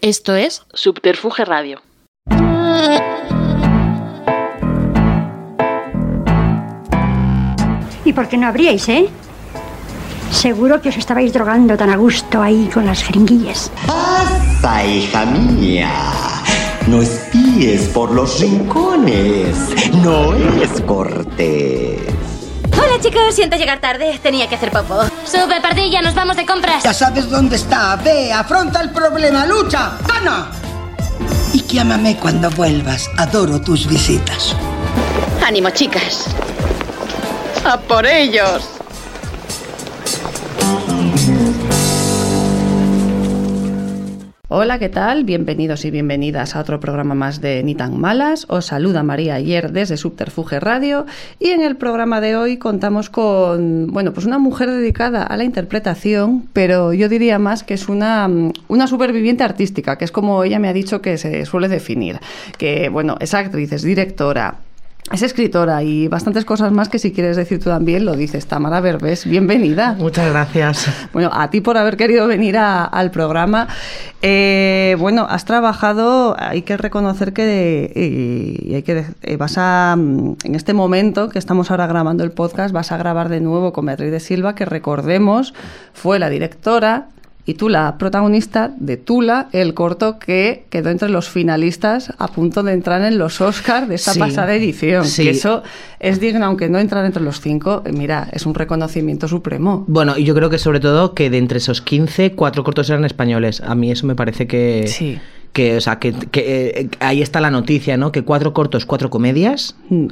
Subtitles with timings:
[0.00, 1.82] Esto es Subterfuge Radio.
[8.04, 9.08] ¿Y por qué no abríais, eh?
[10.30, 13.72] Seguro que os estabais drogando tan a gusto ahí con las jeringuillas.
[13.86, 15.90] Pasa, hija mía.
[16.86, 19.56] No espíes por los rincones.
[20.02, 22.17] No es cortés.
[22.98, 24.18] Hola chicos, siento llegar tarde.
[24.20, 25.00] Tenía que hacer popo.
[25.24, 26.82] Sube, pardilla, nos vamos de compras.
[26.82, 27.94] Ya sabes dónde está.
[27.94, 30.50] Ve, afronta el problema, lucha, gana.
[31.52, 33.08] Y llámame cuando vuelvas.
[33.16, 34.56] Adoro tus visitas.
[35.46, 36.24] Ánimo, chicas.
[37.64, 38.77] ¡A por ellos!
[44.50, 45.24] Hola, ¿qué tal?
[45.24, 48.46] Bienvenidos y bienvenidas a otro programa más de Ni tan malas.
[48.48, 51.04] Os saluda María Ayer desde Subterfuge Radio
[51.38, 55.44] y en el programa de hoy contamos con, bueno, pues una mujer dedicada a la
[55.44, 58.26] interpretación, pero yo diría más que es una,
[58.68, 62.18] una superviviente artística, que es como ella me ha dicho que se suele definir,
[62.56, 64.60] que, bueno, es actriz, es directora,
[65.12, 68.46] es escritora y bastantes cosas más que si quieres decir tú también lo dices.
[68.46, 69.94] Tamara Berbés, bienvenida.
[69.98, 70.86] Muchas gracias.
[71.12, 73.68] Bueno, a ti por haber querido venir a- al programa.
[74.20, 80.54] Eh, bueno, has trabajado, hay que reconocer que y hay que, eh, vas a, en
[80.54, 84.10] este momento que estamos ahora grabando el podcast, vas a grabar de nuevo con Beatriz
[84.10, 85.54] de Silva, que recordemos
[85.94, 87.06] fue la directora
[87.48, 92.62] y tú la protagonista de Tula, el corto que quedó entre los finalistas a punto
[92.62, 95.06] de entrar en los Oscars de esta Sí, pasada edición.
[95.06, 95.22] sí.
[95.24, 95.62] Que eso
[95.98, 99.84] es digno, aunque no entrar entre los cinco, eh, mira, es un reconocimiento supremo.
[99.88, 103.06] Bueno, y yo creo que sobre todo que de entre esos 15, cuatro cortos eran
[103.06, 103.62] españoles.
[103.62, 104.84] A mí eso me parece que...
[104.86, 105.18] Sí.
[105.54, 108.12] Que, o sea, que, que, eh, ahí está la noticia, ¿no?
[108.12, 109.74] Que cuatro cortos, cuatro comedias.
[109.88, 110.08] Mm.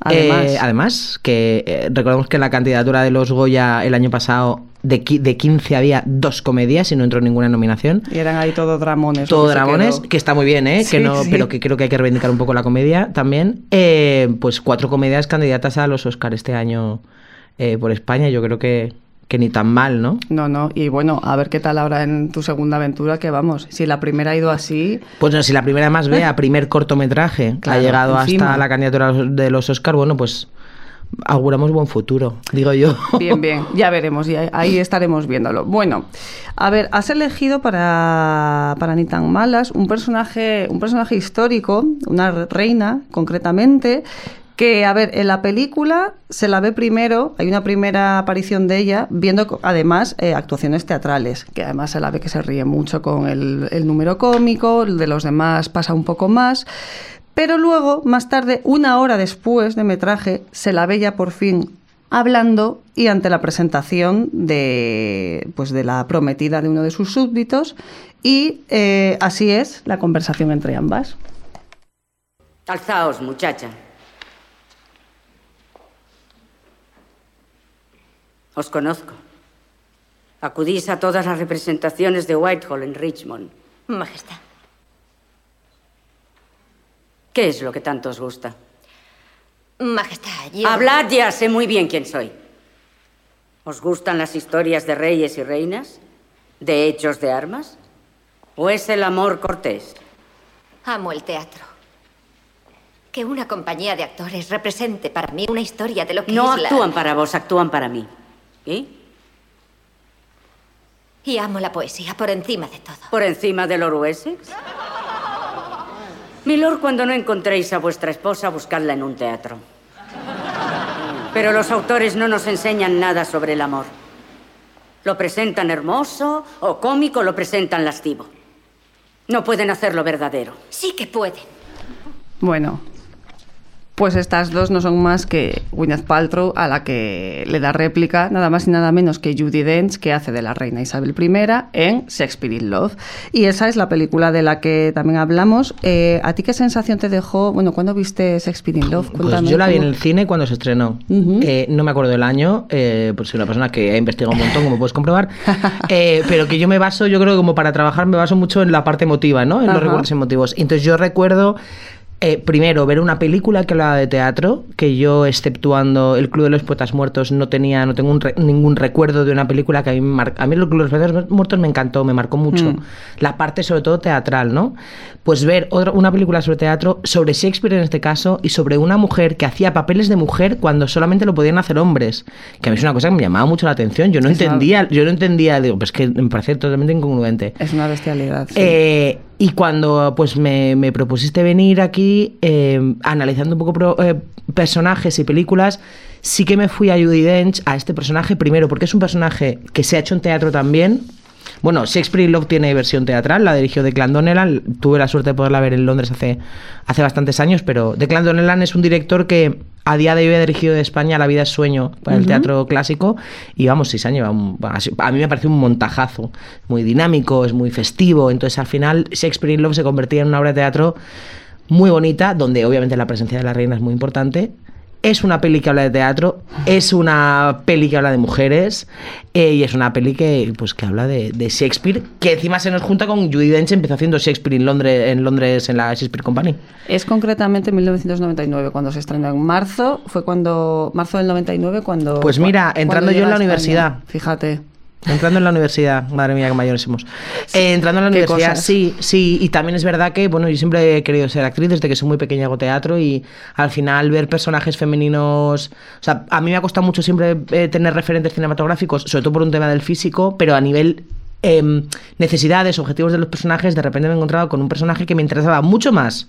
[0.00, 4.10] Además, Eh, además, que eh, recordemos que en la candidatura de los Goya el año
[4.10, 8.02] pasado de, de 15 había dos comedias y no entró ninguna nominación.
[8.10, 9.30] y eran ahí todos dramones.
[9.30, 10.84] lo Todo que está muy bien, ¿eh?
[10.84, 11.28] Sí, que no, sí.
[11.30, 13.64] Pero que creo que hay que reivindicar un poco la comedia también.
[13.70, 17.00] Eh, pues cuatro comedias candidatas a los Oscar este año
[17.58, 18.28] eh, por España.
[18.30, 18.94] Yo creo que,
[19.28, 20.18] que ni tan mal, ¿no?
[20.28, 23.66] No, no, y bueno, a ver qué tal ahora en tu segunda aventura, que vamos,
[23.70, 27.56] si la primera ha ido así, Pues no, si la primera más vea, primer cortometraje,
[27.60, 28.46] Claro, ha llegado encima.
[28.46, 30.48] hasta la candidatura de los Oscar, bueno, pues
[31.26, 32.94] auguramos buen futuro, digo yo.
[33.18, 35.64] Bien, bien, ya veremos, y ahí- estaremos viéndolo.
[35.64, 36.04] Bueno,
[36.56, 42.30] a ver, has elegido para, para Ni tan malas un personaje, un personaje histórico, una
[42.46, 44.04] reina concretamente,
[44.56, 48.76] que, a ver, en la película se la ve primero, hay una primera aparición de
[48.76, 53.00] ella, viendo además eh, actuaciones teatrales, que además se la ve que se ríe mucho
[53.00, 56.66] con el, el número cómico, el de los demás pasa un poco más.
[57.40, 61.74] Pero luego, más tarde, una hora después de metraje, se la ve ya por fin
[62.10, 67.76] hablando y ante la presentación de, pues, de la prometida de uno de sus súbditos.
[68.22, 71.16] Y eh, así es la conversación entre ambas.
[72.66, 73.70] Alzaos, muchacha.
[78.52, 79.14] Os conozco.
[80.42, 83.48] Acudís a todas las representaciones de Whitehall en Richmond.
[83.86, 84.49] Majestad.
[87.32, 88.54] ¿Qué es lo que tanto os gusta?
[89.78, 90.68] Majestad, yo...
[90.68, 92.30] Hablad ya, sé muy bien quién soy.
[93.64, 96.00] ¿Os gustan las historias de reyes y reinas?
[96.58, 97.78] ¿De hechos de armas?
[98.56, 99.94] ¿O es el amor cortés?
[100.84, 101.64] Amo el teatro.
[103.12, 106.62] Que una compañía de actores represente para mí una historia de lo que No es
[106.62, 108.06] la- actúan para vos, actúan para mí.
[108.66, 108.88] ¿Y?
[111.24, 112.96] Y amo la poesía por encima de todo.
[113.10, 114.48] ¿Por encima de Lord Wessex?
[116.44, 119.58] Milord, cuando no encontréis a vuestra esposa, buscadla en un teatro.
[121.34, 123.84] Pero los autores no nos enseñan nada sobre el amor.
[125.04, 128.26] Lo presentan hermoso o cómico, lo presentan lascivo.
[129.28, 130.54] No pueden hacerlo verdadero.
[130.70, 131.42] Sí que pueden.
[132.40, 132.80] Bueno,
[134.00, 138.30] pues estas dos no son más que Gwyneth Paltrow, a la que le da réplica
[138.30, 141.30] nada más y nada menos que Judy Dench, que hace de la reina Isabel I
[141.74, 142.96] en Shakespeare in Love.
[143.30, 145.74] Y esa es la película de la que también hablamos.
[145.82, 147.52] Eh, ¿A ti qué sensación te dejó?
[147.52, 149.10] Bueno, ¿cuándo viste Shakespeare in Love?
[149.10, 150.98] Pues yo la vi en el cine cuando se estrenó.
[151.10, 154.38] Eh, no me acuerdo del año, eh, pues soy una persona que ha investigado un
[154.38, 155.28] montón, como puedes comprobar.
[155.92, 158.62] Eh, pero que yo me baso, yo creo que como para trabajar me baso mucho
[158.62, 159.60] en la parte emotiva, ¿no?
[159.60, 159.74] En Ajá.
[159.74, 160.54] los recuerdos emotivos.
[160.56, 161.56] Entonces yo recuerdo
[162.22, 166.50] eh, primero, ver una película que hablaba de teatro, que yo, exceptuando El Club de
[166.50, 169.90] los Poetas Muertos, no tenía, no tengo un re- ningún recuerdo de una película que
[169.90, 172.12] a mí me mar- A mí El Club de los Poetas Muertos me encantó, me
[172.12, 172.72] marcó mucho.
[172.72, 172.76] Mm.
[173.20, 174.74] La parte, sobre todo, teatral, ¿no?
[175.22, 178.96] Pues ver otra, una película sobre teatro, sobre Shakespeare en este caso, y sobre una
[178.96, 182.24] mujer que hacía papeles de mujer cuando solamente lo podían hacer hombres.
[182.60, 184.12] Que a mí es una cosa que me llamaba mucho la atención.
[184.12, 187.54] Yo no Es entendía, yo no entendía, digo, pues que me parecía totalmente incongruente.
[187.58, 188.46] Es una bestialidad.
[188.48, 188.54] sí.
[188.58, 194.14] Eh, Y cuando pues me, me propusiste venir aquí, eh, analizando un poco pro- eh,
[194.52, 195.80] personajes y películas,
[196.20, 199.58] sí que me fui a Judy Dench, a este personaje, primero porque es un personaje
[199.72, 201.00] que se ha hecho en teatro también.
[201.62, 204.62] Bueno, Shakespeare in Love tiene versión teatral, la dirigió Declan Donnellan.
[204.80, 206.38] Tuve la suerte de poderla ver en Londres hace,
[206.86, 210.40] hace bastantes años, pero Declan Donnellan es un director que a día de hoy ha
[210.40, 213.16] dirigido de España La vida es sueño para el teatro clásico
[213.56, 214.58] y vamos, sí se han llevado un-
[214.98, 216.30] a mí me parece un montajazo,
[216.68, 220.38] muy dinámico, es muy festivo, entonces al final Shakespeare in Love se convertía en una
[220.38, 220.94] obra de teatro
[221.68, 224.52] muy bonita, donde obviamente la presencia de la reina es muy importante.
[225.02, 228.86] Es una peli que habla de teatro, es una peli que habla de mujeres
[229.32, 232.70] eh, y es una peli que, pues, que habla de, de Shakespeare, que encima se
[232.70, 236.22] nos junta con Judy Dench, empezó haciendo Shakespeare en Londres, en Londres en la Shakespeare
[236.22, 236.54] Company.
[236.86, 242.20] Es concretamente 1999, cuando se estrenó en marzo, fue cuando, marzo del 99, cuando...
[242.20, 243.44] Pues mira, entrando yo en la España.
[243.44, 243.98] universidad.
[244.06, 244.69] Fíjate.
[245.06, 247.06] Entrando en la universidad, madre mía, qué mayores somos.
[247.54, 248.64] Eh, entrando en la universidad, cosas.
[248.64, 251.88] sí, sí, y también es verdad que, bueno, yo siempre he querido ser actriz desde
[251.88, 253.24] que soy muy pequeña hago teatro y
[253.54, 257.68] al final ver personajes femeninos, o sea, a mí me ha costado mucho siempre eh,
[257.68, 261.04] tener referentes cinematográficos, sobre todo por un tema del físico, pero a nivel
[261.42, 261.84] em,
[262.18, 265.22] necesidades, objetivos de los personajes, de repente me he encontrado con un personaje que me
[265.22, 266.26] interesaba mucho más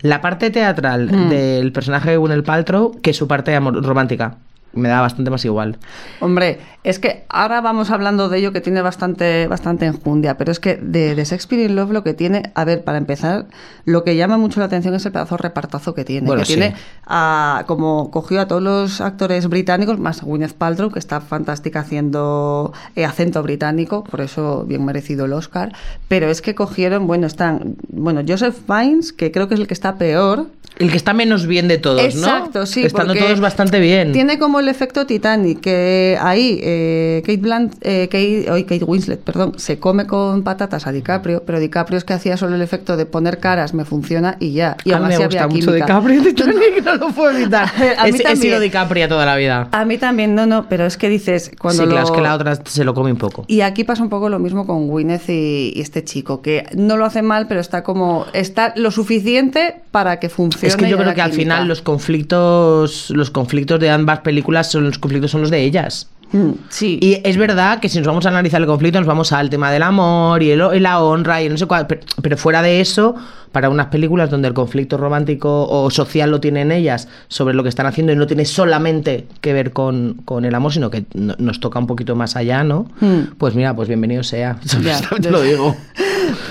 [0.00, 1.28] la parte teatral Mm.
[1.28, 4.38] del personaje de Gwyneth Paltrow que su parte amor- romántica.
[4.74, 5.76] Me da bastante más igual.
[6.20, 10.60] Hombre, es que ahora vamos hablando de ello que tiene bastante, bastante enjundia, pero es
[10.60, 13.46] que de, de Shakespeare in Love lo que tiene, a ver, para empezar,
[13.84, 16.26] lo que llama mucho la atención es el pedazo de repartazo que tiene.
[16.26, 16.54] Bueno, que sí.
[16.54, 16.74] tiene
[17.06, 21.80] a- como cogió a todos los actores británicos, más a Gwyneth Paltrow, que está fantástica
[21.80, 25.72] haciendo eh, acento británico, por eso bien merecido el Oscar.
[26.08, 29.74] Pero es que cogieron, bueno, están, bueno, Joseph Fiennes, que creo que es el que
[29.74, 30.46] está peor,
[30.78, 32.26] El que está menos bien de todos, ¿no?
[32.26, 32.84] Exacto, sí.
[32.84, 34.12] Estando todos bastante bien.
[34.12, 39.54] Tiene como el efecto Titanic, que ahí eh, Kate, Blant, eh, Kate, Kate Winslet, perdón,
[39.56, 43.06] se come con patatas a DiCaprio, pero DiCaprio es que hacía solo el efecto de
[43.06, 44.76] poner caras, me funciona y ya.
[44.84, 45.72] Y a mí me había gusta mucho.
[45.72, 47.68] DiCaprio Titanic, no lo puedo evitar.
[47.98, 49.68] A mí He- he, sido DiCaprio toda la vida.
[49.72, 52.34] A mí también, no, no, pero es que dices, cuando sí, claro, es que la
[52.34, 53.44] otra se lo come un poco.
[53.46, 56.96] Y aquí pasa un poco lo mismo con Gwyneth y, y este chico, que no
[56.96, 60.68] lo hace mal, pero está como, está lo suficiente para que funcione.
[60.68, 64.84] Es que yo creo que al final los conflictos, los conflictos de ambas películas son
[64.84, 66.08] los conflictos son los de ellas.
[66.32, 66.98] Mm, Sí.
[67.00, 69.70] Y es verdad que si nos vamos a analizar el conflicto, nos vamos al tema
[69.70, 71.86] del amor y, el- y la honra y no sé cuál.
[71.86, 73.14] Pero, pero fuera de eso,
[73.52, 77.68] para unas películas donde el conflicto romántico o social lo tienen ellas sobre lo que
[77.68, 81.36] están haciendo y no tiene solamente que ver con, con el amor, sino que no-
[81.38, 82.90] nos toca un poquito más allá, ¿no?
[83.00, 83.34] Mm.
[83.38, 84.58] Pues mira, pues bienvenido sea.
[84.82, 85.76] Ya, Te lo digo.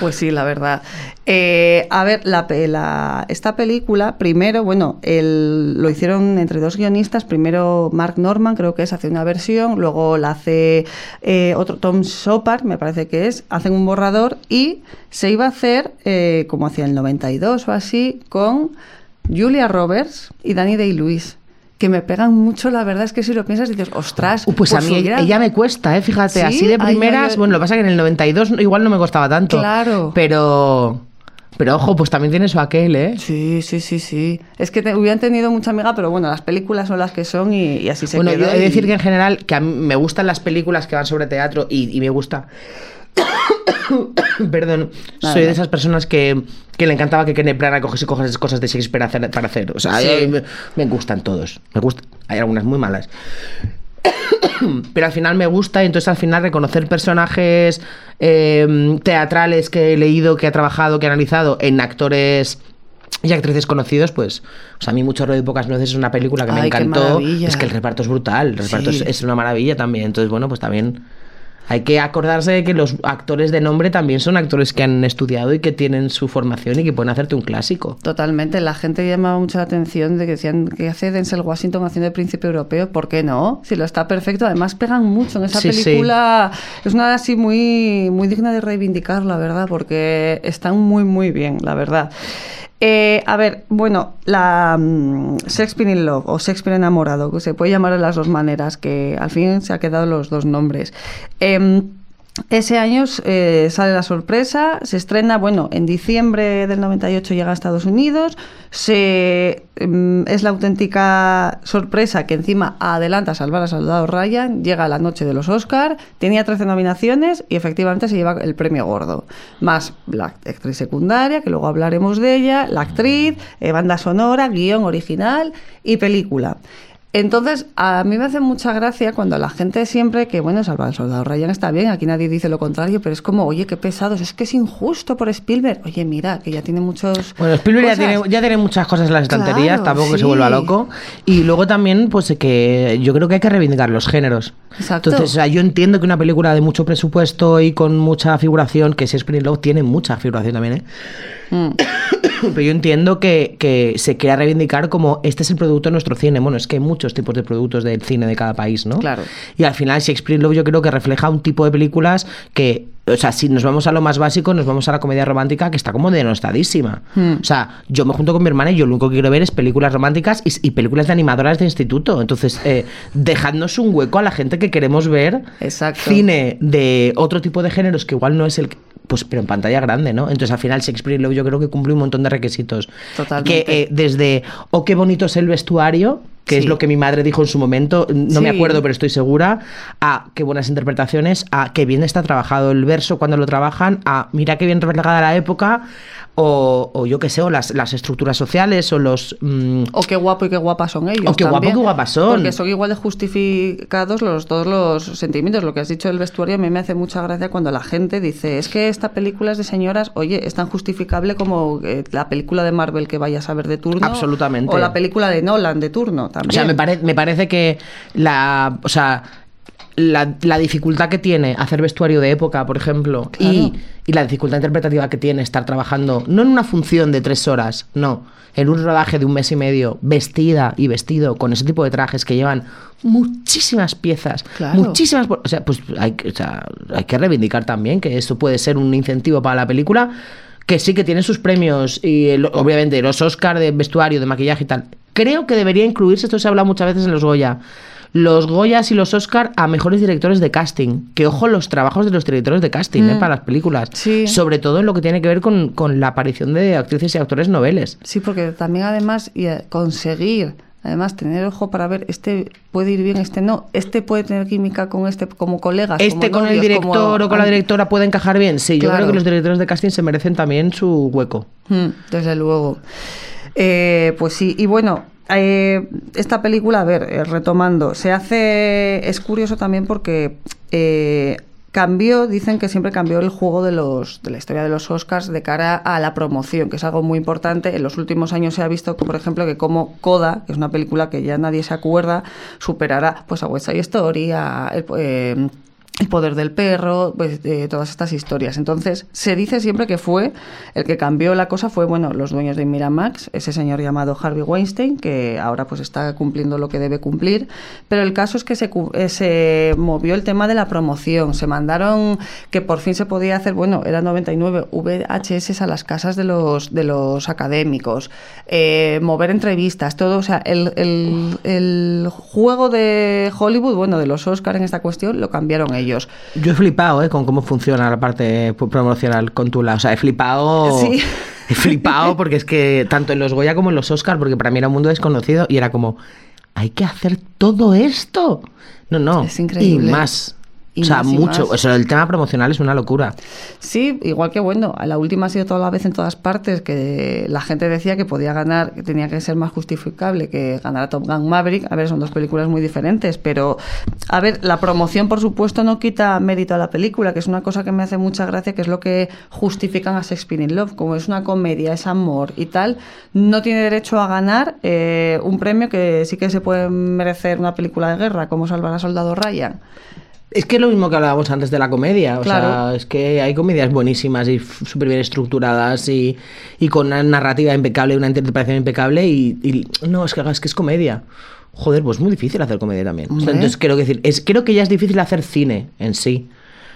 [0.00, 0.82] Pues sí, la verdad.
[1.26, 7.24] Eh, a ver, la, la- esta película, primero, bueno, el- lo hicieron entre dos guionistas.
[7.24, 9.80] Primero Mark Norman, creo que es, hace una versión.
[9.80, 10.84] Luego la hace
[11.22, 13.44] eh, otro Tom Shopard, me parece que es.
[13.48, 18.20] Hacen un borrador y se iba a hacer, eh, como hacía el 92 o así,
[18.28, 18.72] con
[19.28, 21.38] Julia Roberts y Danny Day-Lewis.
[21.84, 24.72] Que me pegan mucho, la verdad es que si lo piensas dices, ostras, Uh, pues
[24.72, 26.00] a mí ella me cuesta, ¿eh?
[26.00, 26.46] Fíjate, ¿Sí?
[26.46, 27.32] así de ay, primeras.
[27.32, 27.36] ay.
[27.36, 29.58] Bueno, lo que pasa es que en el 92 igual no me costaba tanto.
[29.58, 30.12] Claro.
[30.14, 31.02] Pero.
[31.58, 33.14] Pero ojo, pues también tiene su aquel, ¿eh?
[33.18, 34.40] Sí, sí, sí, sí.
[34.58, 37.52] Es que te- hubieran tenido mucha amiga, pero bueno, las películas son las que son
[37.52, 38.40] y, y así se bueno, quedó.
[38.46, 40.86] yo he de y- decir que en general que a mí me gustan las películas
[40.86, 42.46] que van sobre teatro y, y me gusta.
[44.50, 44.90] Perdón,
[45.20, 46.42] soy de esas personas que,
[46.76, 49.72] que le encantaba que Kenneth Branagh cogiese cosas, cosas de Shakespeare para hacer, para hacer.
[49.76, 50.06] O sea, Sí.
[50.08, 50.42] eh, me,
[50.76, 51.60] me gustan todos.
[51.74, 53.08] Me gusta, hay algunas muy malas.
[54.94, 57.80] Pero al final me gusta y entonces al final reconocer personajes
[58.20, 62.58] eh, teatrales que he leído, que he trabajado, que he analizado en actores
[63.22, 64.42] y actrices conocidos, pues,
[64.78, 66.66] o sea, a mí mucho rollo de pocas nueces es una película que me Ay,
[66.66, 67.20] encantó.
[67.20, 68.98] Es que el reparto es brutal, el reparto Sí.
[69.02, 70.04] es, es una maravilla también.
[70.06, 71.04] Entonces, bueno, pues también
[71.68, 75.54] hay que acordarse de que los actores de nombre también son actores que han estudiado
[75.54, 77.96] y que tienen su formación y que pueden hacerte un clásico.
[78.02, 82.06] Totalmente, la gente llamaba mucho la atención de que decían que hace Denzel Washington haciendo
[82.08, 83.62] el príncipe europeo, ¿por qué no?
[83.64, 85.84] Si lo está perfecto, además pegan mucho en esa Sí, sí.
[85.84, 86.50] película,
[86.84, 91.58] es una así muy, muy digna de reivindicar, la verdad, porque están muy, muy bien,
[91.62, 92.10] la verdad.
[92.86, 97.70] Eh, a ver, bueno, la mm, Shakespeare in Love o Shakespeare enamorado, que se puede
[97.70, 100.92] llamar de las dos maneras, que al fin se ha quedado los dos nombres.
[101.40, 101.88] Em,
[102.50, 107.52] ese año eh, sale la sorpresa, se estrena, bueno, en diciembre del 98 llega a
[107.52, 108.36] Estados Unidos,
[108.90, 114.98] mm, es la auténtica sorpresa que encima adelanta a salvar a Soldado Ryan, llega la
[114.98, 119.26] noche de los Oscar, tenía 13 nominaciones y efectivamente se lleva el premio gordo,
[119.60, 124.82] más la actriz secundaria, que luego hablaremos de ella, la actriz, eh, banda sonora, guion
[124.82, 125.52] original
[125.84, 126.56] y película.
[127.14, 130.94] Entonces, a mí me hace mucha gracia cuando la gente siempre que, bueno, Salva el
[130.94, 134.20] Soldado Ryan está bien, aquí nadie dice lo contrario, pero es como, oye, qué pesados,
[134.20, 135.80] es que es injusto por Spielberg.
[135.84, 137.36] Oye, mira, que ya tiene muchos.
[137.38, 140.24] Bueno, Spielberg ya tiene, ya tiene muchas cosas en las estanterías, Claro, tampoco que se
[140.24, 140.88] vuelva loco.
[141.24, 144.52] Y luego también, pues que yo creo que hay que reivindicar los géneros.
[144.76, 145.10] Exacto.
[145.10, 148.92] Entonces, o sea, yo entiendo que una película de mucho presupuesto y con mucha figuración,
[148.92, 150.82] que si es Spring Love tiene mucha figuración también, ¿eh?
[151.50, 151.68] Mm.
[152.40, 156.14] Pero yo entiendo que, que se quiera reivindicar como este es el producto de nuestro
[156.14, 156.40] cine.
[156.40, 158.98] Bueno, es que hay muchos tipos de productos del cine de cada país, ¿no?
[158.98, 159.22] Claro.
[159.56, 163.16] Y al final, Shakespeare Love yo creo que refleja un tipo de películas que, o
[163.16, 165.76] sea, si nos vamos a lo más básico, nos vamos a la comedia romántica que
[165.78, 167.02] está como denostadísima.
[167.14, 167.34] Hmm.
[167.40, 169.40] O sea, yo me junto con mi hermana y yo lo único que quiero ver
[169.40, 172.20] es películas románticas y, y películas de animadoras de instituto.
[172.20, 172.84] Entonces, eh,
[173.14, 176.00] dejadnos un hueco a la gente que queremos ver Exacto.
[176.10, 179.46] cine de otro tipo de géneros que igual no es el que- pues pero en
[179.46, 180.24] pantalla grande, ¿no?
[180.24, 182.88] Entonces al final Shakespeare Love yo creo que cumple un montón de requisitos.
[183.16, 183.64] Totalmente.
[183.64, 187.22] Que eh, desde oh qué bonito es el vestuario, que es lo que mi madre
[187.22, 189.60] dijo en su momento, no me acuerdo pero estoy segura,
[190.00, 194.28] a qué buenas interpretaciones, a qué bien está trabajado el verso cuando lo trabajan, a
[194.32, 195.82] mira qué bien reflejada la época,
[196.36, 199.36] o, o yo qué sé, o las, las estructuras sociales, o los...
[199.40, 201.26] mm, O qué guapo y qué guapas son ellos.
[201.28, 201.74] O qué guapo, también.
[201.76, 202.34] qué guapas son.
[202.34, 205.62] Porque son igual de justificados los, todos los sentimientos.
[205.62, 208.20] Lo que has dicho del vestuario a mí me hace mucha gracia cuando la gente
[208.20, 212.28] dice, es que esta película es de señoras, oye, es tan justificable como eh, la
[212.28, 214.04] película de Marvel que vayas a ver de turno.
[214.04, 214.74] Absolutamente.
[214.74, 216.50] O la película de Nolan de turno también.
[216.50, 217.78] O sea, me, pare- me parece que
[218.14, 218.78] la.
[218.82, 219.22] O sea.
[219.96, 223.72] La, la dificultad que tiene hacer vestuario de época, por ejemplo, y,
[224.06, 227.86] y la dificultad interpretativa que tiene estar trabajando, no en una función de tres horas,
[227.94, 228.24] no,
[228.56, 231.92] en un rodaje de un mes y medio, vestida y vestido con ese tipo de
[231.92, 232.64] trajes que llevan
[233.04, 234.82] muchísimas piezas, Claro.
[234.82, 235.28] muchísimas.
[235.30, 238.76] O sea, pues hay, que- o sea, hay que reivindicar también que esto puede ser
[238.76, 240.10] un incentivo para la película,
[240.66, 244.64] que sí que tiene sus premios y el- obviamente los Oscar de vestuario, de maquillaje
[244.64, 244.84] y tal.
[245.14, 247.58] Creo que debería incluirse, esto se habla muchas veces en los Goya,
[248.12, 251.06] los Goyas y los Oscar a mejores directores de casting.
[251.14, 253.14] Que ojo los trabajos de los directores de casting ¿eh?
[253.14, 253.18] Mm.
[253.18, 253.88] para las películas.
[253.92, 254.26] Sí.
[254.28, 257.18] Sobre todo en lo que tiene que ver con, con la aparición de actrices y
[257.18, 257.98] actores noveles.
[258.04, 260.54] Sí, porque también además y, eh, conseguir,
[260.84, 264.88] además tener ojo para ver, este puede ir bien, este no, este puede tener química
[264.88, 266.00] con este como colegas.
[266.00, 268.60] Este como con el director como- o con la directora puede encajar bien.
[268.60, 271.46] Sí, yo creo que los directores de casting se merecen también su hueco.
[271.68, 272.78] Mm, Desde luego.
[273.54, 279.08] Eh, pues sí, y bueno, eh, esta película, a ver, eh, retomando, se hace.
[279.08, 280.38] Es curioso también porque.
[280.70, 281.36] eh,
[281.74, 285.26] Cambió, dicen que siempre cambió el juego de los de la historia de los Oscars
[285.26, 287.74] de cara a la promoción, que es algo muy importante.
[287.74, 290.70] En los últimos años se ha visto, por ejemplo, que como Coda, que es una
[290.70, 292.22] película que ya nadie se acuerda,
[292.60, 295.48] superará pues a West Side Story, a el, eh,
[296.00, 298.56] el poder del perro, pues, de todas estas historias.
[298.56, 300.32] Entonces, se dice siempre que fue
[300.74, 304.42] el que cambió la cosa, fue, bueno, los dueños de Miramax, ese señor llamado Harvey
[304.42, 307.46] Weinstein, que ahora pues está cumpliendo lo que debe cumplir.
[307.88, 311.32] Pero el caso es que se, eh, se movió el tema de la promoción.
[311.32, 312.18] Se mandaron
[312.50, 316.74] que por fin se podía hacer, bueno, era 99 VHS a las casas de los,
[316.74, 318.10] de los académicos,
[318.48, 320.18] eh, mover entrevistas, todo.
[320.18, 325.20] O sea, el, el- el juego de Hollywood, bueno, de los Oscars en esta cuestión,
[325.20, 325.83] lo cambiaron ellos.
[325.86, 327.08] Yo he flipado ¿eh?
[327.08, 329.74] con cómo funciona la parte promocional con Tula.
[329.74, 330.78] O sea, he flipado.
[330.80, 331.02] Sí.
[331.46, 334.50] He flipado porque es que tanto en los Goya como en los Oscar, porque para
[334.50, 335.98] mí era un mundo desconocido y era como,
[336.54, 338.40] hay que hacer todo esto.
[338.88, 339.24] No, no.
[339.24, 339.88] Es increíble.
[339.88, 340.33] Y más.
[340.74, 341.40] Y o sea, más mucho.
[341.42, 341.50] más.
[341.50, 343.14] O sea, el tema promocional es una locura.
[343.60, 347.26] Sí, igual que bueno, la última ha sido toda la vez en todas partes que
[347.28, 351.06] la gente decía que podía ganar, que tenía que ser más justificable que ganara Top
[351.06, 351.70] Gun Maverick.
[351.70, 353.56] A ver, son dos películas muy diferentes, pero
[354.08, 357.42] a ver, la promoción por supuesto no quita mérito a la película, que es una
[357.42, 360.74] cosa que me hace mucha gracia, que es lo que justifican a Shakespeare in Love,
[360.74, 362.78] como es una comedia, es amor y tal,
[363.12, 367.54] no tiene derecho a ganar eh, un premio que sí que se puede merecer una
[367.54, 369.60] película de guerra, como Salvar a Soldado Ryan.
[370.34, 372.18] Es que es lo mismo que hablábamos antes de la comedia.
[372.18, 372.46] O Claro.
[372.70, 376.16] sea, es que hay comedias buenísimas y súper bien estructuradas y,
[376.58, 380.48] y con una narrativa impecable, una interpretación impecable y, y- no, es que, es que
[380.48, 381.04] es comedia.
[381.52, 383.06] Joder, pues es muy difícil hacer comedia también.
[383.06, 383.34] O sea, Hombre.
[383.34, 386.28] entonces quiero decir, es, creo que ya es difícil hacer cine en sí.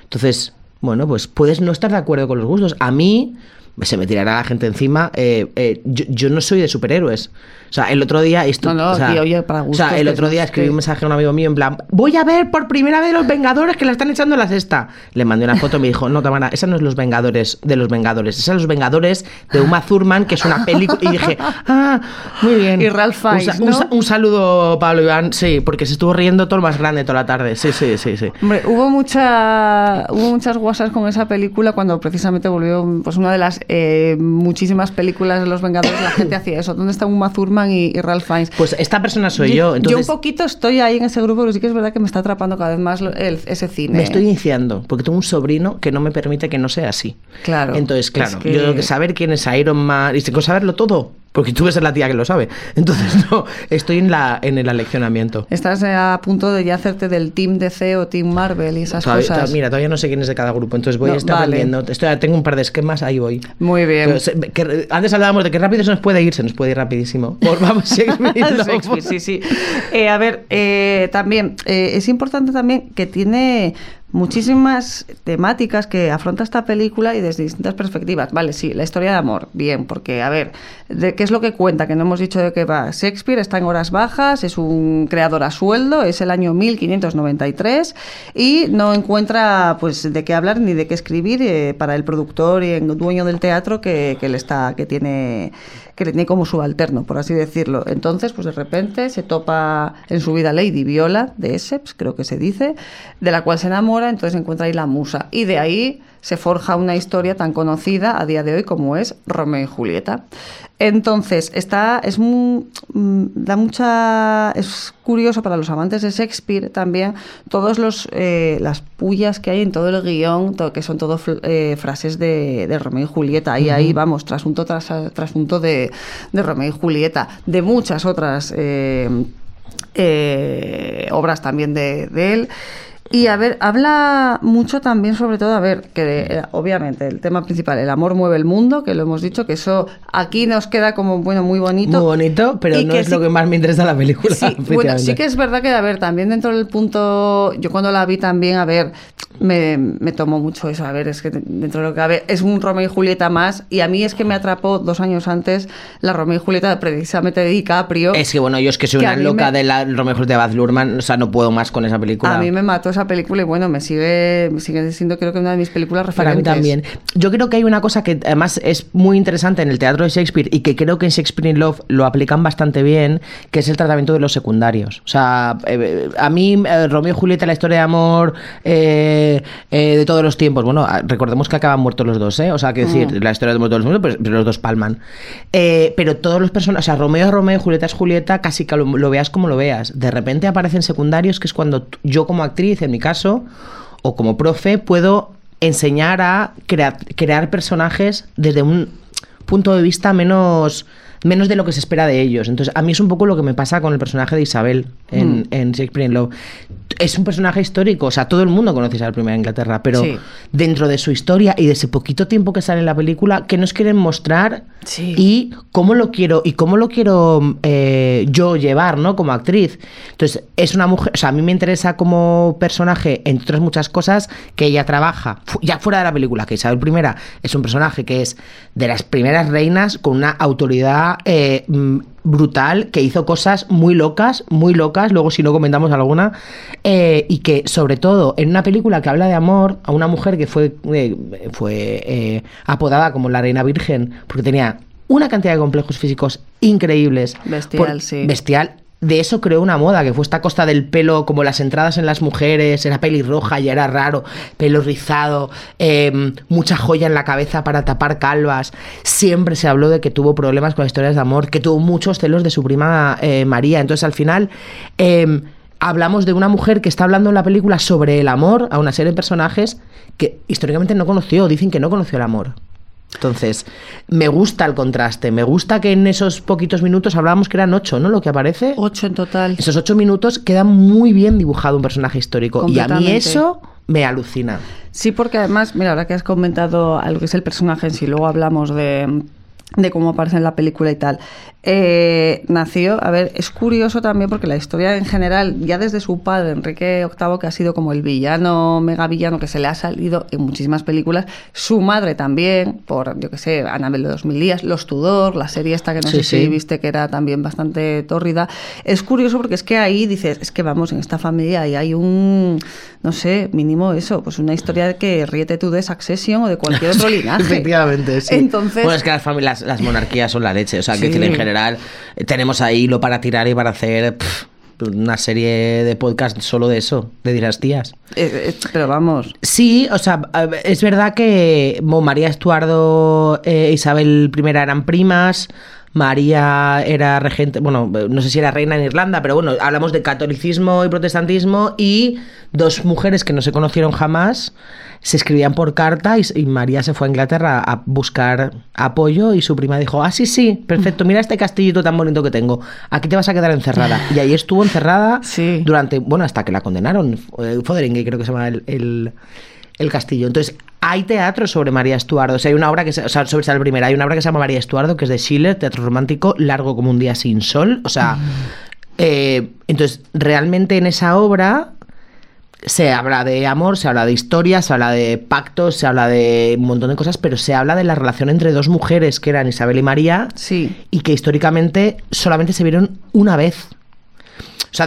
[0.04, 2.76] Entonces, bueno, pues puedes no estar de acuerdo con los gustos.
[2.78, 3.34] A mí
[3.82, 5.10] se me tirará la gente encima.
[5.14, 7.30] eh, eh, yo, yo no soy de superhéroes.
[7.70, 8.46] O sea, el otro día...
[8.46, 10.66] Esto, No, no, o sea, aquí, oye, para O sea, gustos, el otro día escribí
[10.68, 13.12] que- un mensaje a un amigo mío en plan, voy a ver por primera vez
[13.12, 14.88] los Vengadores que la están echando en la sexta.
[15.12, 17.76] Le mandé una foto y me dijo, no, Tamara, esa no es los Vengadores de
[17.76, 20.98] los Vengadores, esa es los Vengadores de Uma Thurman, que es una película.
[21.02, 22.00] Y dije, ah,
[22.40, 22.80] muy bien.
[22.80, 23.72] Y Ralph un, Fiennes, un ¿no?
[23.76, 27.14] sa- un saludo, Pablo Iván, sí, porque se estuvo riendo todo lo más grande toda
[27.20, 27.54] la tarde.
[27.54, 28.32] Sí, sí, sí, sí.
[28.40, 33.36] Hombre, hubo mucha, hubo muchas WhatsApp con esa película cuando precisamente volvió pues una de
[33.38, 36.74] las eh, muchísimas películas de los Vengadores, la gente hacía eso.
[36.74, 38.50] ¿Dónde está Uma Thurman y, y Ralph Fiennes?
[38.56, 39.76] Pues esta persona soy yo.
[39.76, 42.00] Entonces, Yo un poquito estoy ahí en ese grupo, pero sí que es verdad que
[42.00, 43.96] me está atrapando cada vez más el- ese cine.
[43.98, 47.16] me estoy iniciando, porque tengo un sobrino que no me permite que no sea así.
[47.44, 47.74] Claro.
[47.76, 50.46] Entonces, claro, Es que- yo tengo que saber quién es Iron Man y tengo que
[50.46, 52.48] saberlo todo, porque tú eres la tía que lo sabe.
[52.74, 55.46] Entonces, no, estoy en, la, en el aleccionamiento.
[55.50, 59.04] Estás eh, a punto de ya hacerte del Team DC o Team Marvel y esas
[59.04, 59.52] Todavía- cosas.
[59.52, 61.66] mira, todavía no sé quién es de cada grupo, entonces voy No, a estar vale.
[61.88, 63.40] Estoy, tengo un par de esquemas, ahí voy.
[63.58, 64.06] Muy bien.
[64.08, 66.72] Pero se- que- antes hablábamos de que rápido se nos puede ir, se nos puede
[66.72, 67.38] ir rapidísimo.
[67.40, 68.34] Por, vamos, Shakespeare.
[68.64, 69.40] Shakespeare, sí, sí.
[69.92, 73.74] Eh, a ver, eh, también eh, es importante también que tiene
[74.10, 78.32] muchísimas temáticas que afronta esta película y desde distintas perspectivas.
[78.32, 80.52] Vale, sí, la historia de amor, bien, porque, a ver,
[80.88, 81.86] de, ¿qué es lo que cuenta?
[81.86, 82.90] Que no hemos dicho de qué va.
[82.90, 87.94] Shakespeare está en horas bajas, es un creador a sueldo, es el año 1593
[88.34, 92.64] y no encuentra pues de qué hablar ni de qué escribir eh, para el productor
[92.64, 95.52] y el dueño del teatro que, que le está, que tiene
[95.98, 97.82] que le tiene como subalterno, por así decirlo.
[97.88, 102.22] Entonces, pues de repente se topa en su vida Lady Viola de Essex, creo que
[102.22, 102.76] se dice,
[103.18, 105.26] de la cual se enamora, entonces encuentra ahí la musa.
[105.32, 109.14] Y de ahí se forja una historia tan conocida a día de hoy como es
[109.26, 110.24] Romeo y Julieta.
[110.78, 112.58] Entonces, está, es mm,
[113.34, 117.14] da mucha, es curioso para los amantes de Shakespeare también
[117.48, 121.76] todos los eh, las pullas que hay en todo el guion, que son todo eh,
[121.80, 123.58] frases de, de Romeo y Julieta.
[123.58, 125.90] Y ahí vamos, trasunto tras trasunto de,
[126.32, 129.08] de Romeo y Julieta, de muchas otras eh,
[129.94, 132.48] eh, obras también de, de él.
[133.10, 137.42] Y a ver, habla mucho también sobre todo, a ver, que eh, obviamente el tema
[137.44, 140.94] principal, el amor mueve el mundo, que lo hemos dicho, que eso aquí nos queda
[140.94, 141.92] como, bueno, muy bonito.
[141.98, 144.34] Muy bonito, pero Y no es sí- lo que más me interesa la película.
[144.34, 147.90] Sí, bueno, sí que es verdad que, a ver, también dentro del punto, yo cuando
[147.92, 148.92] la vi también, a ver,
[149.40, 152.42] me, me tomó mucho eso, a ver, es que dentro de lo que cabe, es
[152.42, 155.68] un Romeo y Julieta más, y a mí es que me atrapó dos años antes
[156.00, 158.12] la Romeo y Julieta precisamente de DiCaprio.
[158.14, 160.12] Es que bueno, yo es que soy Que a una loca me- de la Romeo
[160.12, 162.34] y Julieta de Baz Luhrmann, o sea, no puedo más con esa película.
[162.34, 165.38] A mí me mató esa película y bueno, me sigue, me sigue siendo creo que
[165.38, 166.52] una de mis películas Para mí referentes.
[166.54, 166.82] también.
[167.14, 170.10] Yo creo que hay una cosa que además es muy interesante en el teatro de
[170.10, 173.68] Shakespeare y que creo que en Shakespeare in Love lo aplican bastante bien, que es
[173.68, 175.00] el tratamiento de los secundarios.
[175.04, 178.34] O sea, eh, a mí eh, Romeo y Julieta, la historia de amor
[178.64, 182.52] eh, eh, de todos los tiempos, bueno, ah, recordemos que acaban muertos los dos, ¿eh?
[182.52, 183.22] O sea, que decir, Mm.
[183.22, 184.98] la historia de todos los tiempos, pero, los dos palman.
[185.52, 188.76] Eh, pero todos los personajes, o sea, Romeo es Romeo, Julieta es Julieta, casi que
[188.76, 189.98] lo, lo veas como lo veas.
[189.98, 193.44] De repente aparecen secundarios, que es cuando yo como actriz, en mi caso,
[194.02, 198.88] o como profe, puedo enseñar a crea- crear personajes desde un
[199.44, 200.86] punto de vista menos
[201.24, 202.46] menos de lo que se espera de ellos.
[202.48, 204.86] Entonces, a mí es un poco lo que me pasa con el personaje de Isabel
[205.10, 205.44] en, Mm.
[205.50, 206.32] en Shakespeare in Love.
[207.00, 209.82] Es un personaje histórico, o sea, todo el mundo conoce a Isabel I de Inglaterra,
[209.82, 210.16] pero Sí.
[210.52, 213.58] dentro de su historia y de ese poquito tiempo que sale en la película, que
[213.58, 214.62] nos quieren mostrar
[214.96, 219.16] Y cómo lo quiero y cómo lo quiero eh, yo llevar, ¿no?
[219.16, 219.78] Como actriz.
[220.12, 223.88] Entonces, es una mujer, o sea, a mí me interesa como personaje, entre otras muchas
[223.88, 228.04] cosas, que ella trabaja, ya fuera de la película, que Isabel I es un personaje
[228.04, 228.36] que es
[228.74, 234.44] de las primeras reinas con una autoridad eh, mm, brutal, que hizo cosas muy locas,
[234.48, 236.32] muy locas, luego si no comentamos alguna,
[236.84, 240.36] eh, y que sobre todo en una película que habla de amor a una mujer
[240.38, 241.16] que fue, eh,
[241.52, 247.36] fue eh, apodada como la reina virgen, porque tenía una cantidad de complejos físicos increíbles.
[247.44, 248.26] Bestial, sí.
[248.26, 248.76] Bestial.
[249.00, 252.06] De eso creó una moda, que fue esta costa del pelo, como las entradas en
[252.06, 254.24] las mujeres, era pelirroja y era raro,
[254.56, 258.72] pelo rizado, eh, mucha joya en la cabeza para tapar calvas.
[259.04, 262.42] Siempre se habló de que tuvo problemas con historias de amor, que tuvo muchos celos
[262.42, 263.78] de su prima eh, María.
[263.78, 264.50] Entonces, al final,
[264.98, 265.42] eh,
[265.78, 268.90] hablamos de una mujer que está hablando en la película sobre el amor a una
[268.90, 269.78] serie de personajes
[270.16, 272.54] que históricamente no conoció, dicen que no conoció el amor.
[273.14, 273.66] Entonces,
[274.08, 277.98] me gusta el contraste, me gusta que en esos poquitos minutos hablábamos que eran ocho,
[277.98, 278.10] ¿no?
[278.10, 278.74] Lo que aparece.
[278.76, 279.56] Ocho en total.
[279.58, 282.68] Esos ocho minutos queda muy bien dibujado un personaje histórico.
[282.68, 284.60] Y a mí eso me alucina.
[284.90, 287.94] Sí, porque además, mira, ahora que has comentado a lo que es el personaje en
[287.94, 289.22] sí, luego hablamos de,
[289.76, 291.18] de cómo aparece en la película y tal.
[291.64, 296.22] Eh, nació, a ver, es curioso también porque la historia en general, ya desde su
[296.22, 299.74] padre, Enrique VIII, que ha sido como el villano, mega villano que se le ha
[299.74, 304.62] salido en muchísimas películas, su madre también, por, yo que sé, Anabel de 2000 días,
[304.64, 308.02] Los Tudor, la serie esta que no Sí, sé si viste que era también bastante
[308.04, 308.48] tórrida.
[308.84, 311.92] Es curioso porque es que ahí dices, es que vamos, en esta familia y hay
[311.92, 312.60] un,
[313.02, 316.56] no sé, mínimo eso, pues una historia de que ríete tú de Succession o de
[316.56, 317.42] cualquier otro linaje.
[317.42, 318.36] Efectivamente, sí.
[318.36, 320.78] Entonces, Bueno, es que las, familias, las, las monarquías son la leche.
[320.78, 321.22] O sea, que Sí.
[321.22, 321.78] en general
[322.16, 324.16] eh, tenemos ahí lo para tirar y para hacer.
[324.16, 324.44] pff,
[324.80, 327.94] una serie de podcast solo de eso, de dinastías.
[328.14, 329.34] Eh, eh, pero vamos.
[329.42, 330.22] Sí, o sea,
[330.62, 335.48] es verdad que bueno, María Estuardo e Isabel I eran primas.
[335.98, 340.00] María era regente, bueno, no sé si era reina en Irlanda, pero bueno, hablamos de
[340.02, 342.18] catolicismo y protestantismo y
[342.52, 344.54] dos mujeres que no se conocieron jamás
[345.00, 349.42] se escribían por carta y, y María se fue a Inglaterra a buscar apoyo y
[349.42, 353.08] su prima dijo, ah, sí, sí, perfecto, mira este castillito tan bonito que tengo, aquí
[353.08, 354.00] te vas a quedar encerrada.
[354.14, 355.62] Y ahí estuvo encerrada Sí.
[355.64, 357.16] durante, bueno, hasta que la condenaron,
[357.64, 359.12] Fotheringay creo que se llama el, el-
[359.78, 360.26] el castillo.
[360.26, 362.36] Entonces, hay teatro sobre María Estuardo.
[362.36, 363.82] O sea, hay una obra que se, o sea, sobre Isabel I.
[363.82, 366.74] Hay una obra que se llama María Estuardo, que es de Schiller, teatro romántico, largo
[366.76, 367.80] como un día sin sol.
[367.84, 368.16] O sea,
[368.98, 371.72] eh, entonces, realmente en esa obra
[372.66, 376.56] se habla de amor, se habla de historia, se habla de pactos, se habla de
[376.58, 379.46] un montón de cosas, pero se habla de la relación entre dos mujeres que eran
[379.46, 380.74] Isabel y María Sí.
[380.90, 383.68] y que históricamente solamente se vieron una vez.
[384.70, 384.86] O sea,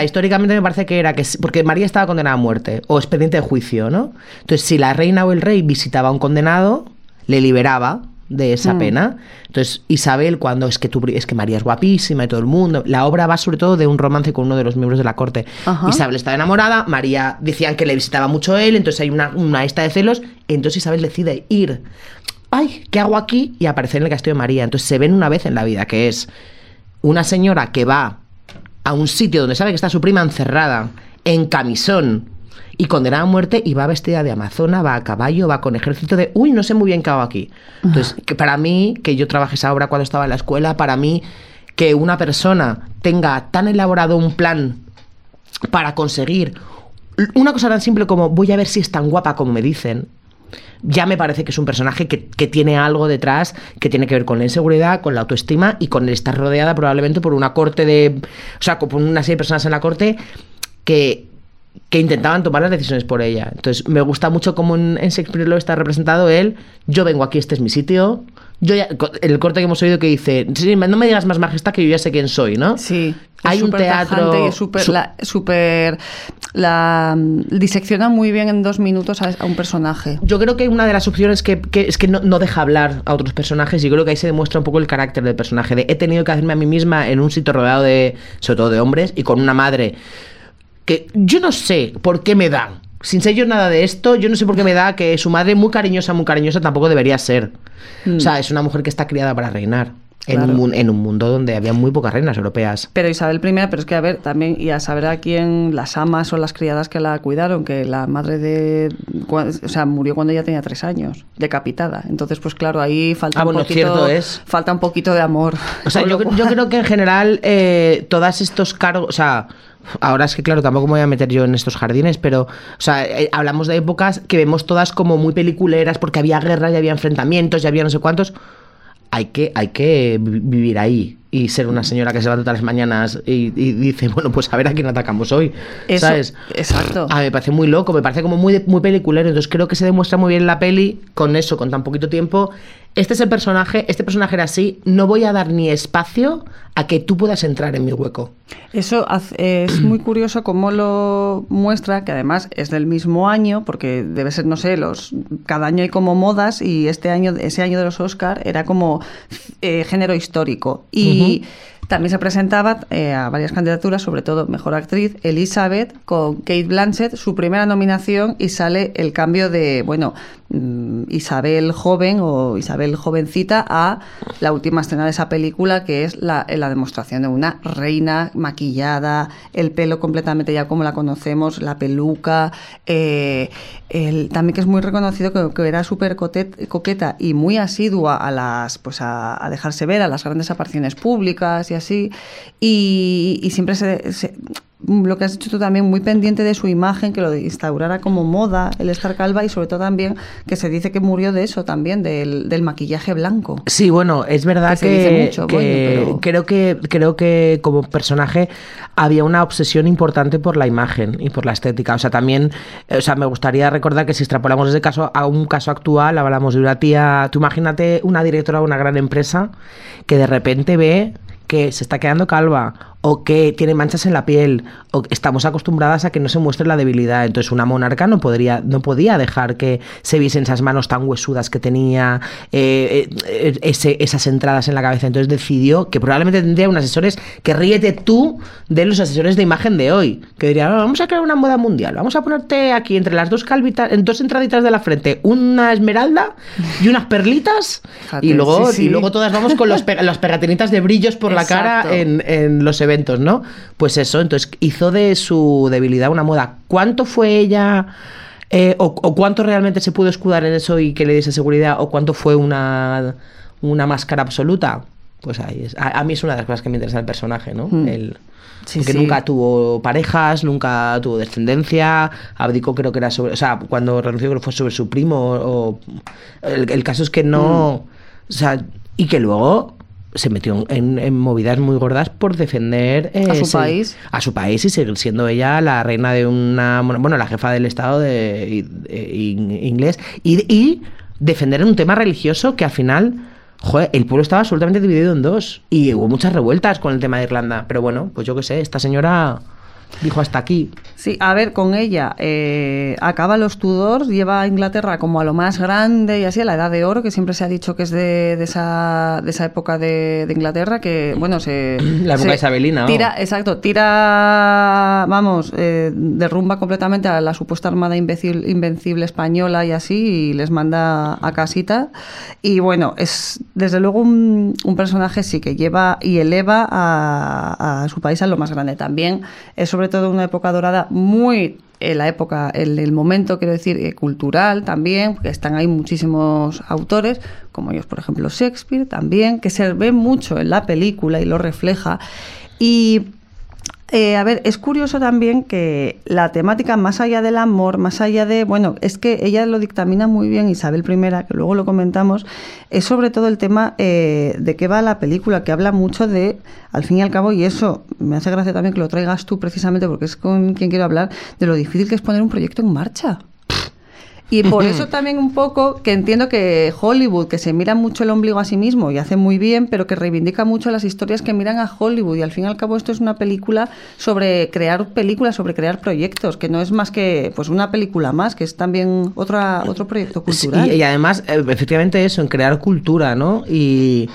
[0.00, 3.38] o históricamente me parece que era que porque María estaba condenada a muerte o expediente
[3.38, 4.12] de juicio, ¿no?
[4.40, 6.84] Entonces, si la reina o el rey visitaba a un condenado,
[7.26, 8.78] le liberaba de esa Mm.
[8.78, 9.16] pena.
[9.46, 12.82] Entonces, Isabel, cuando es que tú, es que María es guapísima y todo el mundo,
[12.86, 15.16] la obra va sobre todo de un romance con uno de los miembros de la
[15.16, 15.44] corte.
[15.66, 15.88] Ajá.
[15.88, 19.82] Isabel estaba enamorada, María decían que le visitaba mucho él, entonces hay una, una esta
[19.82, 21.82] de celos, entonces Isabel decide ir.
[22.50, 23.54] Ay, ¿qué hago aquí?
[23.58, 24.64] Y aparecer en el castillo de María.
[24.64, 26.28] Entonces se ven una vez en la vida, que es
[27.02, 28.18] una señora que va
[28.84, 30.90] a un sitio donde sabe que está su prima encerrada,
[31.24, 32.28] en camisón
[32.76, 36.16] y condenada a muerte, y va vestida de amazona, va a caballo, va con ejército
[36.16, 37.50] de, uy, no sé muy bien qué hago aquí.
[37.82, 40.96] Entonces, que para mí, que yo trabajé esa obra cuando estaba en la escuela, para
[40.96, 41.22] mí,
[41.76, 44.76] que una persona tenga tan elaborado un plan
[45.70, 46.54] para conseguir
[47.34, 50.08] una cosa tan simple como voy a ver si es tan guapa como me dicen,
[50.82, 54.14] ya me parece que es un personaje que, que tiene algo detrás que tiene que
[54.14, 57.54] ver con la inseguridad, con la autoestima y con el estar rodeada probablemente por una
[57.54, 58.20] corte de.
[58.20, 60.16] O sea, por una serie de personas en la corte
[60.84, 61.26] que,
[61.88, 63.50] que intentaban tomar las decisiones por ella.
[63.54, 66.56] Entonces, me gusta mucho cómo en, en Shakespeare lo está representado él.
[66.86, 68.24] Yo vengo aquí, este es mi sitio.
[68.64, 68.86] Yo ya,
[69.22, 71.90] el corte que hemos oído que dice, "Sí, no me digas más majestad que yo
[71.90, 72.78] ya sé quién soy, ¿no?
[72.78, 73.12] Sí.
[73.42, 74.70] Hay un teatro y su-
[76.54, 80.20] la, mm, disecciona muy bien en dos minutos a, a un personaje.
[80.22, 83.02] Yo creo que una de las opciones que, que es que no, no deja hablar
[83.04, 85.74] a otros personajes y creo que ahí se demuestra un poco el carácter del personaje.
[85.74, 88.70] De he tenido que hacerme a mí misma en un sitio rodeado de, sobre todo
[88.70, 89.96] de hombres, y con una madre
[90.84, 92.80] que yo no sé por qué me da.
[93.02, 95.28] Sin ser yo nada de esto, yo no sé por qué me da que su
[95.28, 97.52] madre muy cariñosa, muy cariñosa tampoco debería ser.
[98.06, 99.92] O sea, es una mujer que está criada para reinar.
[100.28, 102.88] En, un, mun- en un mundo donde había muy pocas reinas europeas.
[102.92, 105.96] Pero Isabel I, pero es que a ver, también, y a saber a quién, las
[105.96, 108.94] amas o las criadas que la cuidaron, que la madre de.
[109.28, 112.04] O sea, murió cuando ella tenía tres años, decapitada.
[112.08, 114.06] Entonces, pues claro, ahí falta Ah, un bueno, poquito.
[114.06, 114.40] es.
[114.46, 115.54] Falta un poquito de amor.
[115.84, 119.48] O sea, yo, yo creo que en general eh, todos estos cargos, o sea,
[120.00, 122.46] ahora es que claro, tampoco me voy a meter yo en estos jardines, pero, o
[122.78, 126.76] sea, eh, hablamos de épocas que vemos todas como muy peliculeras porque había guerra y
[126.76, 128.32] había enfrentamientos y había no sé cuántos.
[129.12, 132.58] Hay que, hay que vi- vivir ahí y ser una señora que se levanta todas
[132.58, 135.50] las mañanas y, y dice, bueno, pues a ver a quién atacamos hoy.
[135.88, 136.34] Eso, ¿Sabes?
[136.54, 137.06] Exacto.
[137.10, 139.28] A mí me parece muy loco, me parece como muy, de- muy peliculero.
[139.30, 142.08] Entonces creo que se demuestra muy bien en la peli con eso, con tan poquito
[142.08, 142.50] tiempo.
[142.94, 144.80] Este es el personaje, este personaje era así.
[144.84, 148.30] No voy a dar ni espacio a que tú puedas entrar en mi hueco.
[148.74, 154.02] Eso haz- es muy curioso cómo lo muestra, que además es del mismo año, porque
[154.02, 155.14] debe ser, no sé, los
[155.46, 159.00] cada año hay como modas y este año, ese año de los Oscar era como
[159.62, 160.84] eh, género histórico.
[160.90, 161.46] Y Uhum.
[161.88, 167.16] También se presentaba eh, a varias candidaturas, sobre todo Mejor Actriz, Elizabeth, con Kate Blanchett,
[167.16, 170.14] su primera nominación, y sale el cambio de, bueno,
[170.48, 173.98] mm, Isabel joven o Isabel jovencita a
[174.40, 179.28] la última escena de esa película, que es la, la demostración de una reina maquillada,
[179.52, 182.52] el pelo completamente ya como la conocemos, la peluca,
[182.86, 183.50] eh,
[183.90, 188.30] el- también que es muy reconocido que, que era súper coqueta y muy asidua a
[188.30, 192.10] las pues a, a dejarse ver a las grandes apariciones públicas y así
[192.60, 194.34] y, y siempre se, se-
[194.84, 198.24] lo que has dicho tú también muy pendiente de su imagen que lo instaurara como
[198.24, 200.16] moda el estar calva y sobre todo también
[200.48, 204.44] que se dice que murió de eso también del, del maquillaje blanco Sí, bueno, es
[204.44, 205.70] verdad Que se que, dice mucho, que bueno,
[206.04, 208.48] pero- creo que creo que como personaje
[208.96, 211.94] había una obsesión importante por la imagen y por la estética.
[211.94, 212.50] O sea, también,
[212.88, 216.18] eh, o sea, me gustaría recordar que si extrapolamos ese caso a un caso actual,
[216.18, 219.50] hablamos de una tía, tú imagínate una directora de una gran empresa
[220.06, 221.14] que de repente ve
[221.52, 224.62] que se está quedando calva o que tiene manchas en la piel,
[224.92, 227.26] o estamos acostumbradas a que no se muestre la debilidad.
[227.26, 231.50] Entonces una monarca no, podría, no podía dejar que se viesen esas manos tan huesudas
[231.50, 232.20] que tenía,
[232.52, 235.08] eh, eh, ese- esas entradas en la cabeza.
[235.08, 238.38] Entonces decidió que probablemente tendría unos asesores que ríete tú
[238.68, 241.56] de los asesores de imagen de hoy, que dirían, "Ah, vamos a crear una moda
[241.56, 245.18] mundial, vamos a ponerte aquí entre las dos calvitas, en dos entraditas de la frente,
[245.24, 246.36] una esmeralda
[246.80, 248.84] y unas perlitas, Fíjate, y luego, sí, sí.
[248.84, 252.64] y luego todas vamos con los pe- las pegatinitas de brillos por la cara en
[252.64, 253.42] los eventos, ¿no?
[253.76, 256.58] Pues eso, entonces hizo de su debilidad una moda.
[256.68, 257.86] ¿Cuánto fue ella,
[258.50, 261.76] eh, o, o cuánto realmente se pudo escudar en eso y que le diese seguridad,
[261.80, 263.14] o cuánto fue una,
[263.60, 264.84] una máscara absoluta?
[265.20, 265.76] Pues ahí es.
[265.78, 267.68] A, a mí es una de las cosas que me interesa del personaje, ¿no?
[267.68, 267.88] Hmm.
[267.88, 268.16] El,
[268.64, 268.98] Sí, porque sí.
[268.98, 272.10] nunca tuvo parejas, nunca tuvo descendencia.
[272.36, 273.32] Abdicó, creo que era sobre.
[273.32, 275.32] O sea, cuando renunció, creo que fue sobre su primo.
[275.32, 275.80] O,
[276.42, 277.84] el, el caso es que no.
[277.84, 278.30] Hmm.
[278.30, 278.64] O sea,
[278.96, 279.74] y que luego
[280.14, 283.96] se metió en, en movidas muy gordas por defender eh, A su país.
[284.10, 287.64] a su país y seguir siendo ella la reina de una bueno la jefa del
[287.66, 290.82] estado de, de- in- inglés y, y
[291.18, 293.14] defender un tema religioso que al final
[293.60, 297.18] joder, el pueblo estaba absolutamente dividido en dos y hubo muchas revueltas con el tema
[297.18, 299.40] de Irlanda pero bueno pues yo qué sé esta señora
[300.00, 304.98] dijo hasta aquí Sí, a ver, con ella eh, acaba los Tudors, lleva a Inglaterra
[304.98, 307.42] como a lo más grande y así, a la edad de oro, que siempre se
[307.42, 311.40] ha dicho que es de, de esa, de esa época de, de Inglaterra, que bueno,
[311.40, 311.78] se...
[312.04, 317.96] La época se isabelina, Tira, exacto, tira, vamos, eh, derrumba completamente a la supuesta armada
[317.96, 319.94] imbécil- invencible española y así,
[320.30, 321.88] y les manda a casita.
[322.42, 327.88] Y bueno, es desde luego un, un personaje sí que lleva y eleva a, a
[327.88, 328.76] su país a lo más grande.
[328.76, 329.22] También
[329.56, 333.76] es sobre todo una época dorada muy en la época, en el momento, quiero decir,
[333.76, 339.50] eh, cultural también, porque están ahí muchísimos autores, como ellos, por ejemplo, Shakespeare también, que
[339.50, 341.98] se ve mucho en la película y lo refleja.
[342.58, 343.02] Y
[343.92, 348.26] eh, a ver, es curioso también que la temática, más allá del amor, más allá
[348.26, 352.26] de, bueno, es que ella lo dictamina muy bien, Isabel I, que luego lo comentamos,
[352.70, 356.38] es sobre todo el tema eh, de qué va la película, que habla mucho de,
[356.72, 359.38] al fin y al cabo, y eso me hace gracia también que lo traigas tú
[359.38, 362.62] precisamente, porque es con quien quiero hablar, de lo difícil que es poner un proyecto
[362.62, 363.18] en marcha.
[364.32, 368.08] Y por eso también un poco que entiendo que Hollywood, que se mira mucho el
[368.08, 371.34] ombligo a sí mismo y hace muy bien, pero que reivindica mucho las historias que
[371.34, 372.16] miran a Hollywood.
[372.16, 373.68] Y al fin y al cabo esto es una película
[373.98, 378.34] sobre crear películas, sobre crear proyectos, que no es más que pues una película más,
[378.34, 380.72] que es también otra, otro proyecto Sí, cultural.
[380.72, 383.44] y, además, eh, efectivamente eso, en crear cultura, ¿no?
[383.46, 384.08] Y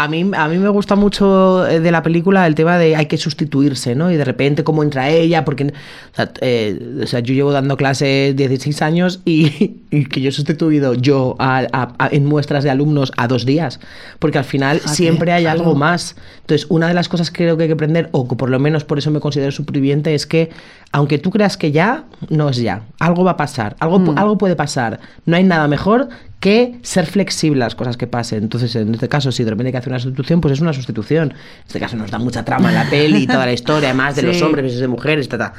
[0.00, 3.06] a mí, a mí me gusta mucho eh, de la película el tema de hay
[3.06, 4.10] que sustituirse, ¿no?
[4.12, 7.76] Y de repente cómo entra ella, porque o sea, eh, o sea, yo llevo dando
[7.76, 12.62] clase 16 años y, y que yo he sustituido yo a- a- a- en muestras
[12.62, 13.80] de alumnos a dos días,
[14.20, 15.60] porque al final Fíjate, siempre hay claro.
[15.60, 16.14] algo más.
[16.42, 18.58] Entonces, una de las cosas que creo que hay que aprender, o que por lo
[18.60, 20.50] menos por eso me considero superviviente, es que
[20.92, 22.82] aunque tú creas que ya, no es ya.
[23.00, 24.16] Algo va a pasar, algo, Mm.
[24.18, 25.00] algo puede pasar.
[25.26, 26.08] No hay nada mejor
[26.40, 28.44] que ser flexible a las cosas que pasen.
[28.44, 30.72] Entonces, en este caso, si de repente hay que hacer una sustitución, pues es una
[30.72, 31.30] sustitución.
[31.32, 34.16] En este caso nos da mucha trama en la peli y toda la historia, además
[34.16, 35.52] de los hombres de mujeres, ta, ta.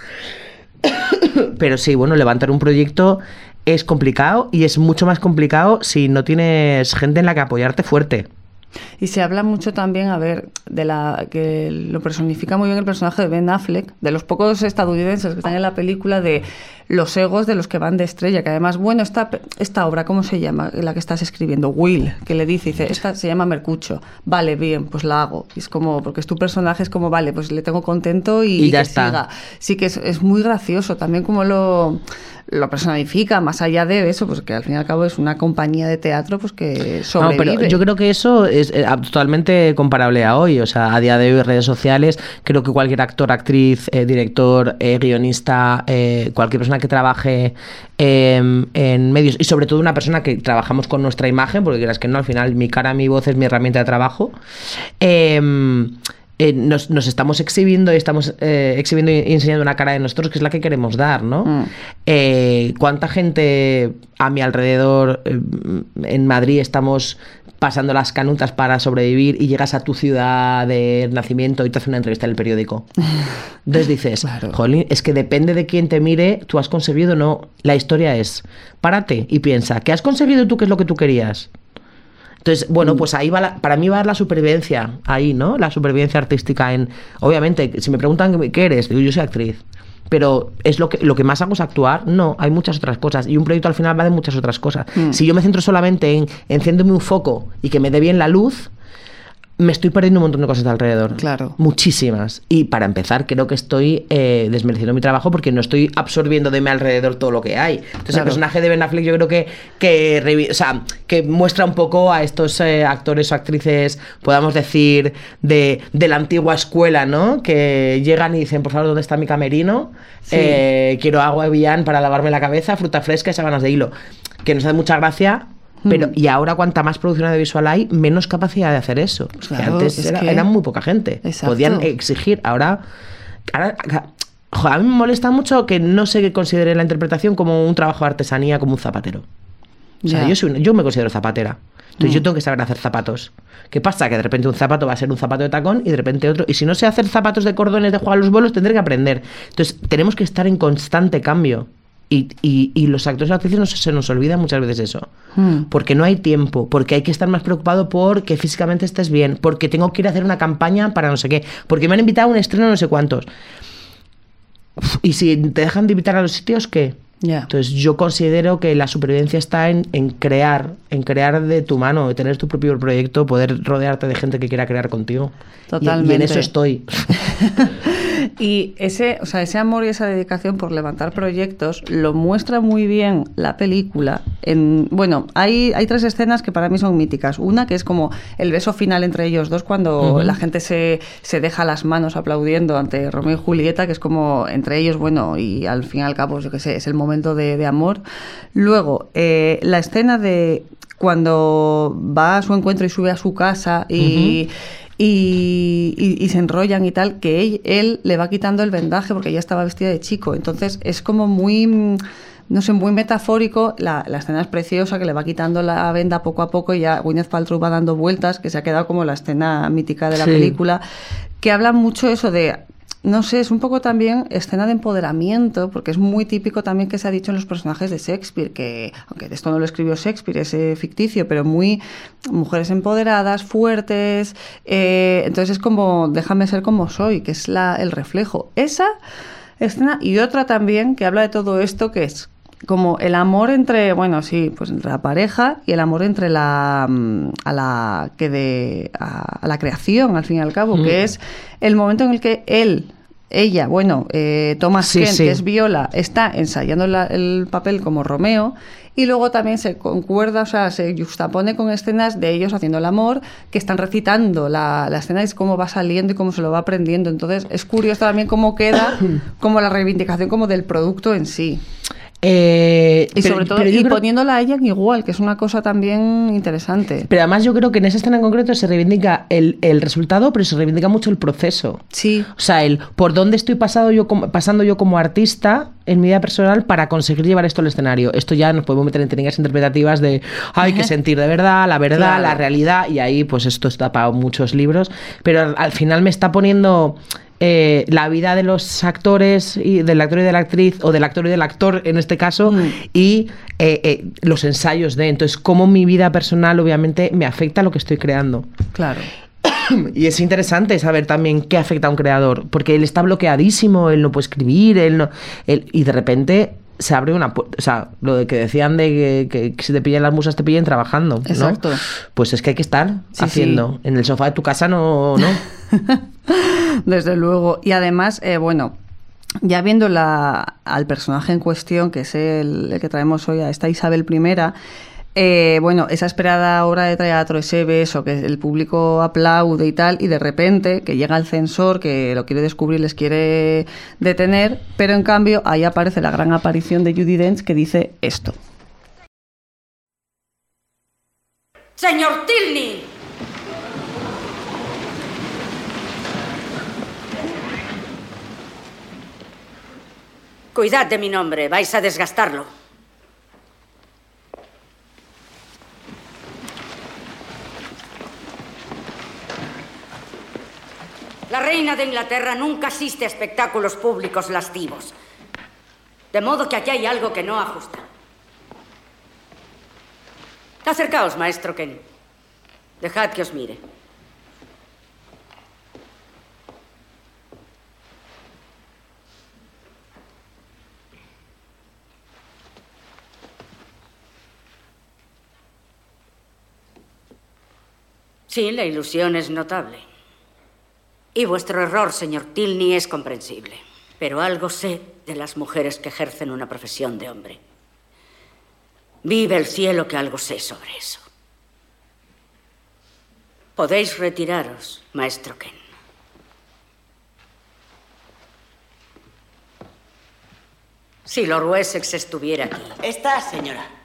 [1.60, 3.20] Pero sí, bueno, levantar un proyecto
[3.65, 7.84] es complicado y es mucho más complicado si no tienes gente en la que apoyarte
[7.84, 8.28] fuerte.
[8.99, 12.86] Y se habla mucho también, a ver, de la que lo personifica muy bien el
[12.86, 16.43] personaje de Ben Affleck, de los pocos estadounidenses que están en la película, de
[16.88, 19.29] los egos de los que van de estrella, que además, bueno, esta,
[19.60, 20.71] esta obra, ¿cómo se llama?
[20.73, 24.86] La que estás escribiendo, Will, que le dice, dice, esta se llama Mercucho, vale, bien,
[24.86, 25.45] pues la hago.
[25.55, 28.63] Y es como, porque es tu personaje, es como, vale, pues le tengo contento y,
[28.65, 29.05] Y ya que está.
[29.08, 29.29] siga.
[29.60, 31.99] Sí que es, es muy gracioso también como lo,
[32.47, 35.38] lo personifica, más allá de eso, pues que al fin y al cabo es una
[35.38, 37.55] compañía de teatro pues que No, sobrevive.
[37.58, 40.60] pero yo creo que eso es eh, totalmente comparable a hoy.
[40.60, 44.76] O sea, a día de hoy, redes sociales, creo que cualquier actor, actriz, eh, director,
[44.80, 45.86] eh, guionista,
[46.34, 47.54] cualquier persona que trabaje
[47.98, 52.00] eh, en medios y sobre todo una persona que trabajamos con nuestra imagen, porque quieras
[52.00, 54.32] que no, al final mi cara, mi voz es mi herramienta de trabajo.
[55.00, 55.41] eh,
[56.41, 60.30] eh, nos, nos estamos exhibiendo y estamos eh, exhibiendo y enseñando una cara de nosotros
[60.30, 61.43] que es la que queremos dar, ¿no?
[61.43, 61.65] Mm.
[62.06, 67.17] Eh, ¿Cuánta gente a mi alrededor en Madrid estamos
[67.60, 71.89] pasando las canutas para sobrevivir y llegas a tu ciudad de nacimiento y te hace
[71.89, 72.86] una entrevista en el periódico?
[73.65, 77.49] Entonces dices, jolín, es que depende de quién te mire, tú has conseguido o no.
[77.63, 78.43] La historia es,
[78.80, 80.56] párate y piensa, ¿qué has conseguido tú?
[80.56, 81.49] ¿Qué es lo que tú querías?
[82.39, 85.58] Entonces, bueno, pues ahí va la- para mí va la supervivencia, ahí, ¿no?
[85.58, 86.89] La supervivencia artística en...
[87.19, 89.58] Obviamente, si me preguntan qué eres, digo, yo soy actriz.
[90.10, 92.08] Pero es lo que, lo que más hago es actuar.
[92.08, 93.28] No, hay muchas otras cosas.
[93.28, 94.88] Y un proyecto al final va de muchas otras cosas.
[95.12, 98.28] Si yo me centro solamente en enciéndeme un foco y que me dé bien la
[98.28, 98.71] luz,
[99.60, 101.15] me estoy perdiendo un montón de cosas de alrededor.
[101.17, 101.54] Claro.
[101.58, 102.41] Muchísimas.
[102.50, 106.62] Y para empezar, creo que estoy eh, desmereciendo mi trabajo porque no estoy absorbiendo de
[106.62, 107.82] mi alrededor todo lo que hay.
[107.91, 111.65] Entonces, el personaje de Ben Affleck yo creo que, que, revi- o sea, que muestra
[111.65, 117.06] un poco a estos eh, actores o actrices, podamos decir, de, de la antigua escuela,
[117.06, 117.43] ¿no?
[117.43, 119.91] Que llegan y dicen, por favor, ¿dónde está mi camerino?
[120.22, 120.38] Sí.
[120.39, 123.91] Eh, quiero agua de Villan para lavarme la cabeza, fruta fresca y sábanas de hilo.
[124.45, 125.48] Que nos hace mucha gracia.
[125.88, 126.12] Pero, Mm.
[126.15, 129.28] y ahora cuanta más producción audiovisual hay, menos capacidad de hacer eso.
[129.28, 131.22] Que antes es era, que- eran muy poca gente.
[131.24, 131.54] Exacto.
[131.54, 132.42] Podían exigir.
[132.44, 132.82] Ahora,
[133.54, 138.10] a mí me molesta mucho que no se considere la interpretación como un trabajo de
[138.12, 139.24] artesanía, como un zapatero.
[140.04, 141.58] O sea, yo, soy una- yo me considero zapatera.
[141.92, 142.15] Entonces Mm.
[142.15, 143.32] yo tengo que saber hacer zapatos.
[143.70, 144.08] ¿Qué pasa?
[144.10, 146.30] Que de repente un zapato va a ser un zapato de tacón y de repente
[146.30, 146.46] otro.
[146.48, 148.80] Y si no sé hacer zapatos de cordones de jugar a los bolos, tendré que
[148.80, 149.22] aprender.
[149.50, 151.68] Entonces tenemos que estar en constante cambio.
[152.12, 155.08] Y, y- y los actores y actrices nos- se nos olvida muchas veces eso.
[155.36, 155.65] Mm.
[155.69, 159.38] Porque no hay tiempo, porque hay que estar más preocupado por que físicamente estés bien,
[159.39, 162.00] porque tengo que ir a hacer una campaña para no sé qué, porque me han
[162.00, 163.26] invitado a un estreno no sé cuántos.
[164.76, 166.95] Uf, Y si te dejan de invitar a los sitios, ¿qué?
[167.22, 167.41] Ya.
[167.41, 172.08] Entonces yo considero que la supervivencia está en, en crear, en crear de tu mano,
[172.08, 175.32] de tener tu propio proyecto, poder rodearte de gente que quiera crear contigo.
[175.34, 176.24] Y- Y, en Totalmente.
[176.26, 176.86] eso estoy.
[178.38, 182.88] Y ese, o sea, ese amor y esa dedicación por levantar proyectos lo muestra muy
[182.88, 184.22] bien la película.
[184.42, 187.39] En, bueno, hay, hay tres escenas que para mí son míticas.
[187.39, 191.42] Una que es como el beso final entre ellos dos cuando la gente se, se
[191.42, 195.65] deja las manos aplaudiendo ante Romeo y Julieta, que es como entre ellos, bueno, y
[195.65, 198.02] al fin y al cabo, yo qué sé, es el momento de, de amor.
[198.54, 200.63] Luego, eh, la escena de
[201.00, 204.50] cuando va a su encuentro y sube a su casa y,
[204.99, 209.13] y, y- y se enrollan y tal, que él, él le va quitando el vendaje
[209.13, 210.35] porque ella estaba vestida de chico.
[210.35, 211.97] Entonces es como muy, mm,
[212.49, 213.75] no sé, muy metafórico.
[213.77, 216.81] La, la escena es preciosa, que le va quitando la venda poco a poco y
[216.81, 220.17] ya Gwyneth Paltrow va dando vueltas, que se ha quedado como la escena mítica de
[220.17, 220.31] la Sí.
[220.31, 220.81] película,
[221.39, 222.57] que habla mucho eso de
[223.01, 226.97] no sé, es un poco también escena de empoderamiento, porque es muy típico también que
[226.97, 230.39] se ha dicho en los personajes de Shakespeare, que aunque esto no lo escribió Shakespeare,
[230.39, 231.81] es eh, ficticio, pero muy
[232.29, 234.35] mujeres empoderadas, fuertes,
[234.65, 238.51] eh, entonces es como déjame ser como soy, que es la, el reflejo.
[238.55, 238.88] Esa
[239.59, 242.29] escena y otra también que habla de todo esto, que es
[242.67, 246.86] como el amor entre, bueno, sí, pues entre la pareja y el amor entre la
[246.89, 250.84] mm, a la que de a, a la creación, al fin y al cabo, Mm.
[250.84, 251.19] que es
[251.62, 252.91] el momento en el que él
[253.32, 255.24] ella, bueno, eh, Thomas Sí, Kent, sí.
[255.26, 258.56] que es Viola, está ensayando la- el papel como Romeo
[258.95, 262.86] y luego también se concuerda, o sea, se juxtapone con escenas de ellos haciendo el
[262.86, 266.50] amor que están recitando la, la escena, es cómo va saliendo y cómo se lo
[266.52, 267.12] va aprendiendo.
[267.12, 268.98] Entonces es curioso también cómo queda
[269.39, 271.60] como la reivindicación como del producto en sí.
[272.21, 275.38] Eh, Y pero- sobre todo, y creo- poniéndola a ella en igual, que es una
[275.38, 277.05] cosa también interesante.
[277.08, 280.34] Pero además yo creo que en esa escena en concreto se reivindica el, el resultado,
[280.34, 281.79] pero se reivindica mucho el proceso.
[281.89, 282.25] Sí.
[282.38, 286.10] O sea, el por dónde estoy pasado yo como, pasando yo como artista en mi
[286.10, 288.12] vida personal para conseguir llevar esto al escenario.
[288.13, 290.21] Esto ya nos podemos meter en técnicas interpretativas de
[290.53, 292.21] hay que sentir de verdad, la verdad, Claro.
[292.23, 294.91] la realidad, y ahí pues esto está para muchos libros,
[295.23, 296.95] pero al, al final me está poniendo
[297.39, 301.04] eh, la vida de los actores y del actor y de la actriz o del
[301.04, 302.67] actor y del actor en este caso Mm.
[302.93, 303.28] y
[303.60, 307.71] eh, eh, los ensayos de entonces cómo mi vida personal obviamente me afecta a lo
[307.71, 308.99] que estoy creando Claro.
[309.95, 314.02] y es interesante saber también qué afecta a un creador, porque él está bloqueadísimo, él
[314.02, 315.10] no puede escribir, él no,
[315.47, 319.28] él- y de repente se abre una puerta, o sea, lo de que decían de
[319.30, 321.21] que, que si te pillan las musas te pillen trabajando, ¿no?
[321.25, 321.71] Exacto.
[322.13, 325.17] Pues es que hay que estar Sí, haciendo, en el sofá de tu casa no,
[325.17, 325.28] no.
[326.86, 327.60] Desde luego.
[327.63, 328.77] Y además, eh, bueno,
[329.41, 333.69] ya viendo la, al personaje en cuestión, que es el, que traemos hoy, a esta
[333.69, 334.53] Isabel I,
[335.15, 339.97] eh, bueno, esa esperada obra de teatro, ese beso, que el público aplaude y tal,
[339.99, 343.65] y de repente que llega el censor, que lo quiere descubrir, les quiere
[343.99, 348.34] detener, pero en cambio ahí aparece la gran aparición de Judy Dench que dice esto.
[351.75, 352.98] Señor Tilney.
[360.60, 362.43] Cuidad de mi nombre, vais a desgastarlo.
[371.32, 374.93] La reina de Inglaterra nunca asiste a espectáculos públicos lascivos.
[376.12, 377.80] De modo que aquí hay algo que no ajusta.
[380.65, 381.80] Acercaos, maestro Kenny.
[382.82, 383.79] Dejad que os mire.
[398.30, 399.80] Sí, la ilusión es notable.
[401.15, 403.58] Y vuestro error, señor Tilney, es comprensible.
[403.98, 407.40] Pero algo sé de las mujeres que ejercen una profesión de hombre.
[409.02, 411.00] Vive el cielo que algo sé sobre eso.
[413.56, 415.58] Podéis retiraros, maestro Ken.
[421.04, 422.62] Si Lord Wessex estuviera aquí.
[422.84, 423.79] Está, señora.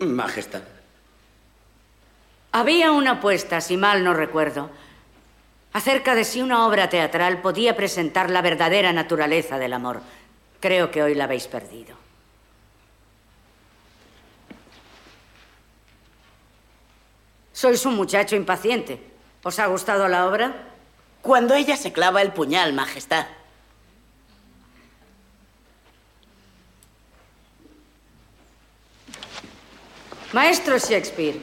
[0.00, 0.62] Majestad.
[2.52, 4.70] Había una apuesta, si mal no recuerdo,
[5.72, 10.00] acerca de si una obra teatral podía presentar la verdadera naturaleza del amor.
[10.58, 11.96] Creo que hoy la habéis perdido.
[17.52, 19.00] Sois un muchacho impaciente.
[19.42, 20.54] ¿Os ha gustado la obra?
[21.20, 23.26] Cuando ella se clava el puñal, Majestad.
[30.32, 31.40] Maestro Shakespeare.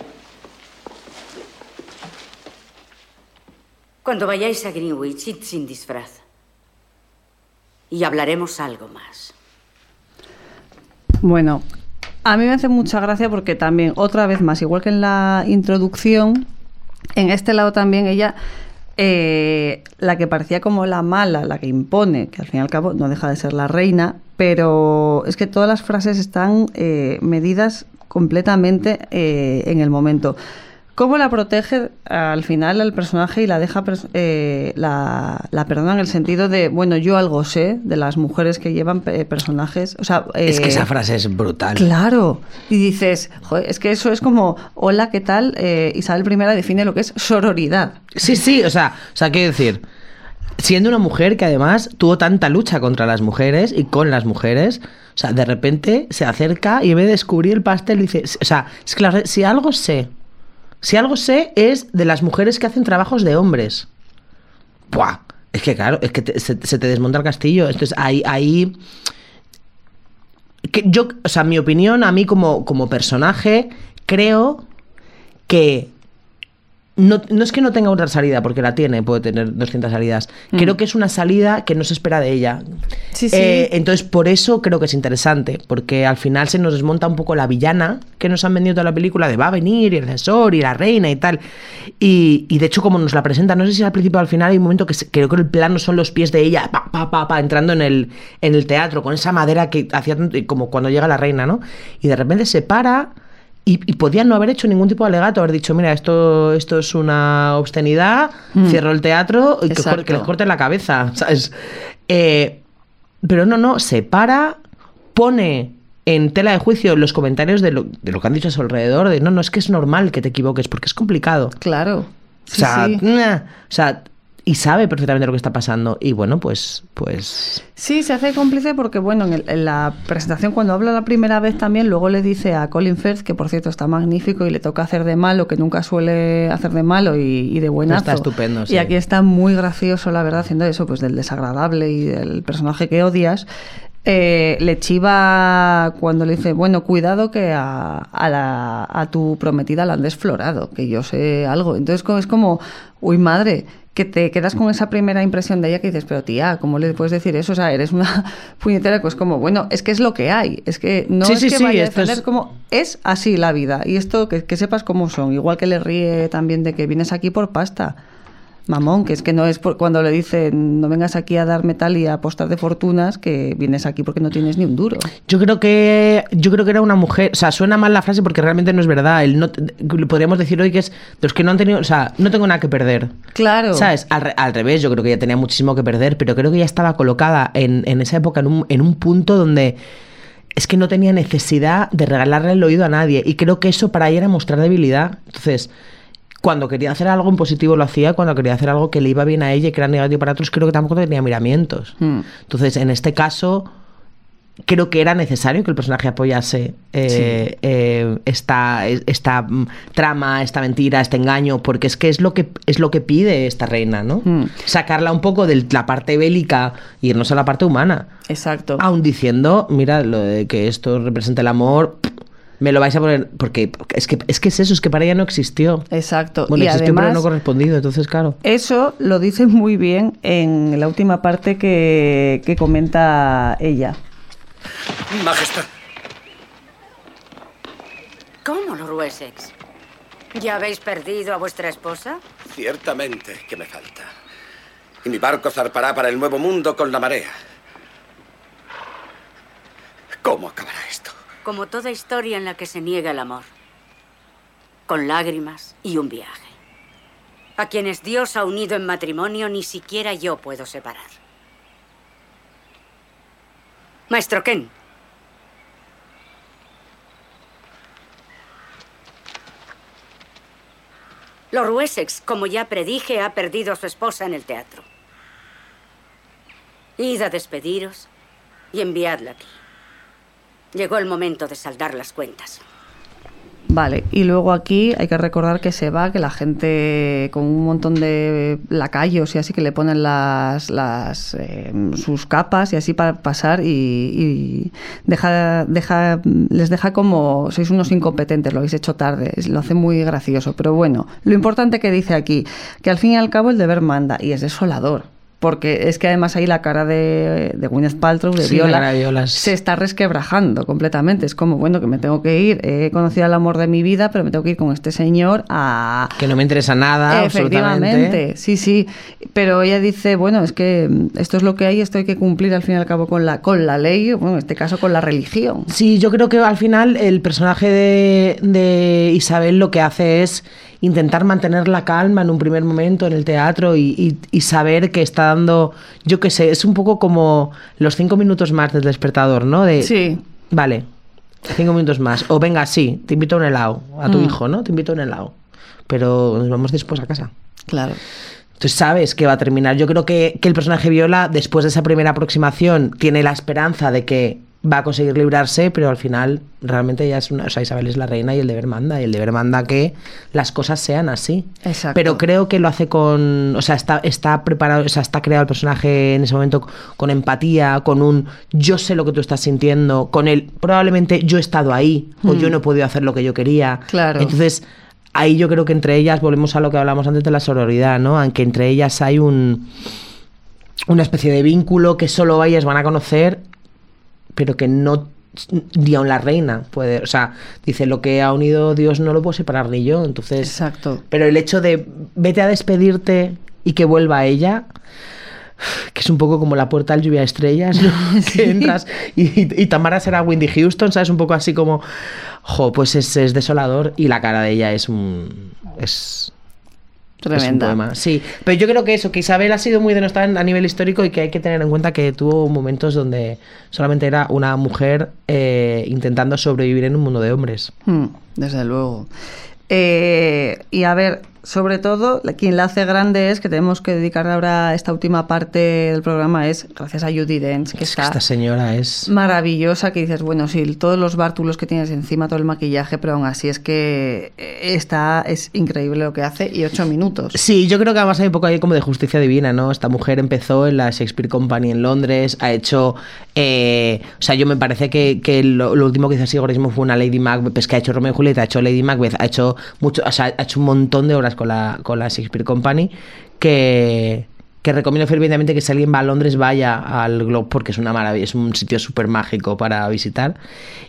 [4.01, 6.21] Cuando vayáis a Greenwich, id sin disfraz.
[7.89, 9.33] Y hablaremos algo más.
[11.21, 11.61] Bueno,
[12.23, 15.43] a mí me hace mucha gracia porque también, otra vez más, igual que en la
[15.45, 16.47] introducción,
[17.15, 18.35] en este lado también ella,
[18.95, 22.69] eh, la que parecía como la mala, la que impone, que al fin y al
[22.69, 27.17] cabo no deja de ser la reina, pero es que todas las frases están eh,
[27.21, 30.35] medidas completamente eh, en el momento.
[30.95, 33.83] ¿Cómo la protege al final al personaje y la deja
[34.15, 38.57] eh, la, la, perdona en el sentido de, bueno, yo algo sé de las mujeres
[38.57, 39.95] que llevan eh, personajes?
[39.99, 41.75] O sea, es que esa frase es brutal.
[41.75, 42.41] Claro.
[42.71, 45.55] Y dices, joder, es que eso es como, hola, ¿qué tal?
[45.93, 47.93] Isabel I define lo que es sororidad.
[48.15, 49.83] Sí, sí, o sea, o sea, quiero decir,
[50.57, 54.81] siendo una mujer que además tuvo tanta lucha contra las mujeres y con las mujeres,
[54.83, 58.67] o sea, de repente se acerca y ve descubrir el pastel y dice, o sea,
[58.85, 60.09] es claro, si algo sé,
[60.81, 63.87] si algo sé es de las mujeres que hacen trabajos de hombres.
[64.91, 65.19] ¡Buah!
[65.53, 67.65] Es que claro, es que se, te desmonta el castillo.
[67.65, 68.73] Entonces ahí, ahí
[70.71, 73.69] que yo, o sea, mi opinión a mí como, como personaje,
[74.05, 74.65] creo
[75.47, 75.89] que
[76.97, 80.29] no, no, es que no tenga otra salida, porque la tiene, puede tener 200 salidas.
[80.51, 80.57] Mm.
[80.57, 82.63] Creo que es una salida que no se espera de ella.
[83.11, 83.35] Sí, sí.
[83.35, 87.15] Eh, entonces, por eso creo que es interesante, porque al final se nos desmonta un
[87.15, 89.97] poco la villana que nos han vendido toda la película de va a venir, y
[89.97, 91.39] el asesor, y la reina y tal.
[91.99, 94.27] Y, y de hecho, como nos la presentan, no sé si al principio o al
[94.27, 96.89] final hay un momento que creo que el plano son los pies de ella, pa,
[96.91, 98.09] pa, pa, pa, entrando en el,
[98.41, 100.17] en el teatro, con esa madera que hacía
[100.47, 101.59] como cuando llega la reina, ¿no?
[102.01, 103.13] Y de repente se para
[103.67, 106.79] y, y, podían no haber hecho ningún tipo de alegato, haber dicho, mira, esto, esto
[106.79, 108.67] es una obscenidad, mm.
[108.67, 111.51] cierro el teatro y que, que, les corten la cabeza, ¿sabes?
[112.07, 112.61] Eh,
[113.27, 114.59] pero no, no, se para,
[115.13, 115.73] pone
[116.05, 118.61] en tela de juicio los comentarios de lo, de lo, que han dicho a su
[118.61, 121.49] alrededor, de no, no, es que es normal que te equivoques, porque es complicado.
[121.59, 122.05] Claro.
[122.45, 122.99] Sí, o, sea, sí.
[123.01, 124.03] o sea,
[124.47, 125.97] y sabe perfectamente lo que está pasando.
[125.99, 126.85] Y bueno, pues.
[126.93, 127.65] pues...
[127.75, 131.41] Sí, se hace cómplice porque, bueno, en, el, en, la presentación, cuando habla la primera
[131.41, 134.61] vez también, luego le dice a Colin Firth, que por cierto está magnífico y le
[134.61, 137.99] toca hacer de malo, que nunca suele hacer de malo y, y de buenazo.
[137.99, 138.75] Está estupendo, sí.
[138.75, 142.87] Y aquí está muy gracioso, la verdad, haciendo eso, pues del desagradable y del personaje
[142.87, 143.47] que odias.
[144.09, 149.85] Eh, le chiva cuando le dice, bueno, cuidado que a, a, la, a tu prometida
[149.85, 151.75] la han desflorado, que yo sé algo.
[151.75, 152.61] Entonces es como,
[153.01, 156.55] uy madre, que te quedas con esa primera impresión de ella que dices, pero tía,
[156.61, 157.51] ¿cómo le puedes decir eso?
[157.51, 158.23] O sea, eres una
[158.59, 161.39] puñetera, pues como, bueno, es que es lo que hay, es que no sí, es
[161.41, 164.45] sí, que sí, vaya a defender es- como, es así la vida, y esto, que,
[164.45, 167.97] que sepas cómo son, igual que le ríe también de que vienes aquí por pasta.
[168.69, 171.63] Mamón, que es que no es por, cuando le dicen no vengas aquí a dar
[171.63, 174.97] metal y a apostar de fortunas, que vienes aquí porque no tienes ni un duro.
[175.27, 178.21] Yo creo que yo creo que era una mujer, o sea, suena mal la frase
[178.21, 179.23] porque realmente no es verdad.
[179.23, 179.49] El no,
[180.07, 180.91] podríamos decir hoy que es
[181.21, 183.09] los que no han tenido, o sea, no tengo nada que perder.
[183.33, 183.73] Claro.
[183.73, 184.07] ¿Sabes?
[184.09, 186.57] Al, re- al revés, yo creo que ella tenía muchísimo que perder, pero creo que
[186.57, 189.77] ella estaba colocada en, en esa época en un, en un punto donde
[190.55, 193.21] es que no tenía necesidad de regalarle el oído a nadie.
[193.25, 195.19] Y creo que eso para ella era mostrar debilidad.
[195.27, 195.69] Entonces,
[196.47, 199.25] cuando quería hacer algo en positivo lo hacía, cuando quería hacer algo que le iba
[199.25, 201.97] bien a ella y que era negativo para otros, creo que tampoco tenía miramientos.
[201.99, 202.21] Mm.
[202.43, 203.65] Entonces, en este caso,
[204.65, 210.61] creo que era necesario que el personaje apoyase eh, eh, esta, esta mm, trama, esta
[210.61, 214.03] mentira, este engaño, porque es que es lo que es lo que pide esta reina,
[214.03, 214.21] ¿no?
[214.23, 214.45] Mm.
[214.63, 218.07] Sacarla un poco de la parte bélica y irnos a la parte humana.
[218.29, 218.77] Exacto.
[218.79, 221.97] Aún diciendo, mira, lo de que esto representa el amor,
[222.59, 223.29] me lo vais a poner.
[223.29, 225.83] Porque es que es, que es eso, es que para ella no existió.
[225.89, 226.47] Exacto.
[226.49, 228.35] Bueno, y existió, pero además, no correspondido, entonces, claro.
[228.43, 233.95] Eso lo dice muy bien en la última parte que, que comenta ella.
[235.23, 235.63] Majestad.
[238.43, 239.51] ¿Cómo, Lord Wessex?
[240.39, 242.19] ¿Ya habéis perdido a vuestra esposa?
[242.53, 244.03] Ciertamente que me falta.
[245.03, 247.29] Y mi barco zarpará para el nuevo mundo con la marea.
[250.21, 251.11] ¿Cómo acabará esto?
[251.47, 253.43] Como toda historia en la que se niega el amor.
[254.85, 256.49] Con lágrimas y un viaje.
[257.55, 261.07] A quienes Dios ha unido en matrimonio ni siquiera yo puedo separar.
[264.09, 264.69] Maestro Ken.
[271.51, 274.83] Lord Wessex, como ya predije, ha perdido a su esposa en el teatro.
[276.97, 278.09] Id a despediros
[278.73, 279.47] y enviadla aquí.
[280.73, 282.61] Llegó el momento de saldar las cuentas.
[283.69, 287.65] Vale, y luego aquí hay que recordar que se va, que la gente con un
[287.65, 292.93] montón de lacayos y así que le ponen las, las eh, sus capas y así
[292.93, 294.71] para pasar y, y
[295.03, 300.01] deja, deja, les deja como sois unos incompetentes, lo habéis hecho tarde, lo hace muy
[300.03, 300.55] gracioso.
[300.55, 302.45] Pero bueno, lo importante que dice aquí,
[302.81, 305.16] que al fin y al cabo el deber manda y es desolador.
[305.39, 309.27] Porque es que además ahí la cara de, de Gwyneth Paltrow, de, Sí, la Viola,
[309.27, 311.27] se está resquebrajando completamente.
[311.27, 312.59] Es como, bueno, que me tengo que ir.
[312.63, 315.45] He conocido el amor de mi vida, pero me tengo que ir con este señor
[315.49, 316.09] a...
[316.17, 318.37] Que no me interesa nada, Efectivamente, absolutamente.
[318.37, 318.87] sí, sí.
[319.33, 322.55] Pero ella dice, bueno, es que esto es lo que hay, esto hay que cumplir
[322.55, 324.91] al fin y al cabo con la, con la ley, bueno, en este caso con
[324.91, 325.65] la religión.
[325.67, 330.43] Sí, yo creo que al final el personaje de, de Isabel lo que hace es
[330.81, 334.91] intentar mantener la calma en un primer momento en el teatro y, y- y saber
[334.91, 335.71] que está dando,
[336.05, 339.63] yo qué sé, es un poco como los cinco minutos más del despertador, ¿no?
[339.63, 340.19] De, Sí.
[340.51, 340.83] Vale,
[341.55, 342.25] cinco minutos más.
[342.29, 344.23] O venga, sí, te invito a un helado, a tu Mm.
[344.25, 344.63] hijo, ¿no?
[344.63, 345.33] Te invito a un helado.
[345.87, 347.31] Pero nos vamos después a casa.
[347.65, 347.93] Claro.
[348.53, 349.75] Entonces sabes que va a terminar.
[349.77, 353.91] Yo creo que, que el personaje Viola, después de esa primera aproximación, tiene la esperanza
[353.91, 354.39] de que
[354.71, 357.97] va a conseguir librarse, pero al final realmente ella es una, o sea, Isabel es
[357.97, 359.93] la reina y el deber manda, y el deber manda que
[360.33, 361.45] las cosas sean así.
[361.63, 361.95] Exacto.
[361.95, 365.43] Pero creo que lo hace con, o sea, está, está preparado, o sea, está creado
[365.43, 369.41] el personaje en ese momento con empatía, con un yo sé lo que tú estás
[369.41, 373.13] sintiendo, con el probablemente yo he estado ahí o yo no he podido hacer lo
[373.13, 373.79] que yo quería.
[373.87, 374.19] Claro.
[374.19, 374.63] Entonces,
[375.13, 377.99] ahí yo creo que entre ellas volvemos a lo que hablamos antes de la sororidad,
[377.99, 378.19] ¿no?
[378.19, 379.67] Aunque entre ellas hay un
[380.87, 383.39] una especie de vínculo que solo ellas van a conocer,
[384.37, 385.07] pero que no
[385.75, 387.33] ni aun la reina puede, o sea,
[387.65, 391.03] dice lo que ha unido Dios no lo puedo separar ni yo, entonces Exacto.
[391.09, 391.85] pero el hecho de
[392.15, 394.65] vete a despedirte y que vuelva ella,
[395.93, 397.91] que es un poco como la puerta al lluvia de estrellas, ¿no?
[398.33, 401.09] que entras y, y Tamara será Wendy Houston, ¿sabes?
[401.09, 401.81] Un poco así como,
[402.43, 405.53] jo, pues es, es desolador y la cara de ella es un...
[405.77, 406.31] Es,
[407.19, 407.47] Tremenda.
[407.47, 408.21] es un poema, sí.
[408.43, 411.09] Pero yo creo que eso, que Isabel ha sido muy denostada a nivel histórico y
[411.09, 413.37] que hay que tener en cuenta que tuvo momentos donde
[413.71, 417.71] solamente era una mujer eh, intentando sobrevivir en un mundo de hombres.
[417.85, 418.05] Mm,
[418.35, 419.07] desde luego.
[419.69, 424.27] Eh, y a ver, sobre todo, quien la hace grande es que tenemos que dedicar
[424.27, 428.03] ahora esta última parte del programa es gracias a Judy Dench, que Es que está
[428.03, 429.09] esta señora es...
[429.09, 433.13] maravillosa, que dices, bueno, sí, todos los bártulos que tienes encima, todo el maquillaje, pero
[433.13, 437.33] aún así es que eh, está, es increíble lo que hace y ocho minutos.
[437.35, 439.71] Sí, yo creo que además hay un poco ahí como de justicia divina, ¿no?
[439.71, 442.95] Esta mujer empezó en la Shakespeare Company en Londres, ha hecho...
[443.35, 446.53] eh, o sea, yo me parece que, que lo, lo último que hizo así ahora
[446.53, 448.83] mismo fue una Lady Macbeth, pues que ha hecho Romeo y Julieta, ha hecho Lady
[448.83, 451.99] Macbeth, ha hecho mucho, o sea, ha hecho un montón de obras con la, con
[451.99, 452.91] la Shakespeare Company
[453.39, 454.27] que
[454.67, 457.93] que recomiendo fervientemente que si alguien va a Londres vaya al Globe porque es una
[457.93, 460.35] maravilla, es un sitio súper mágico para visitar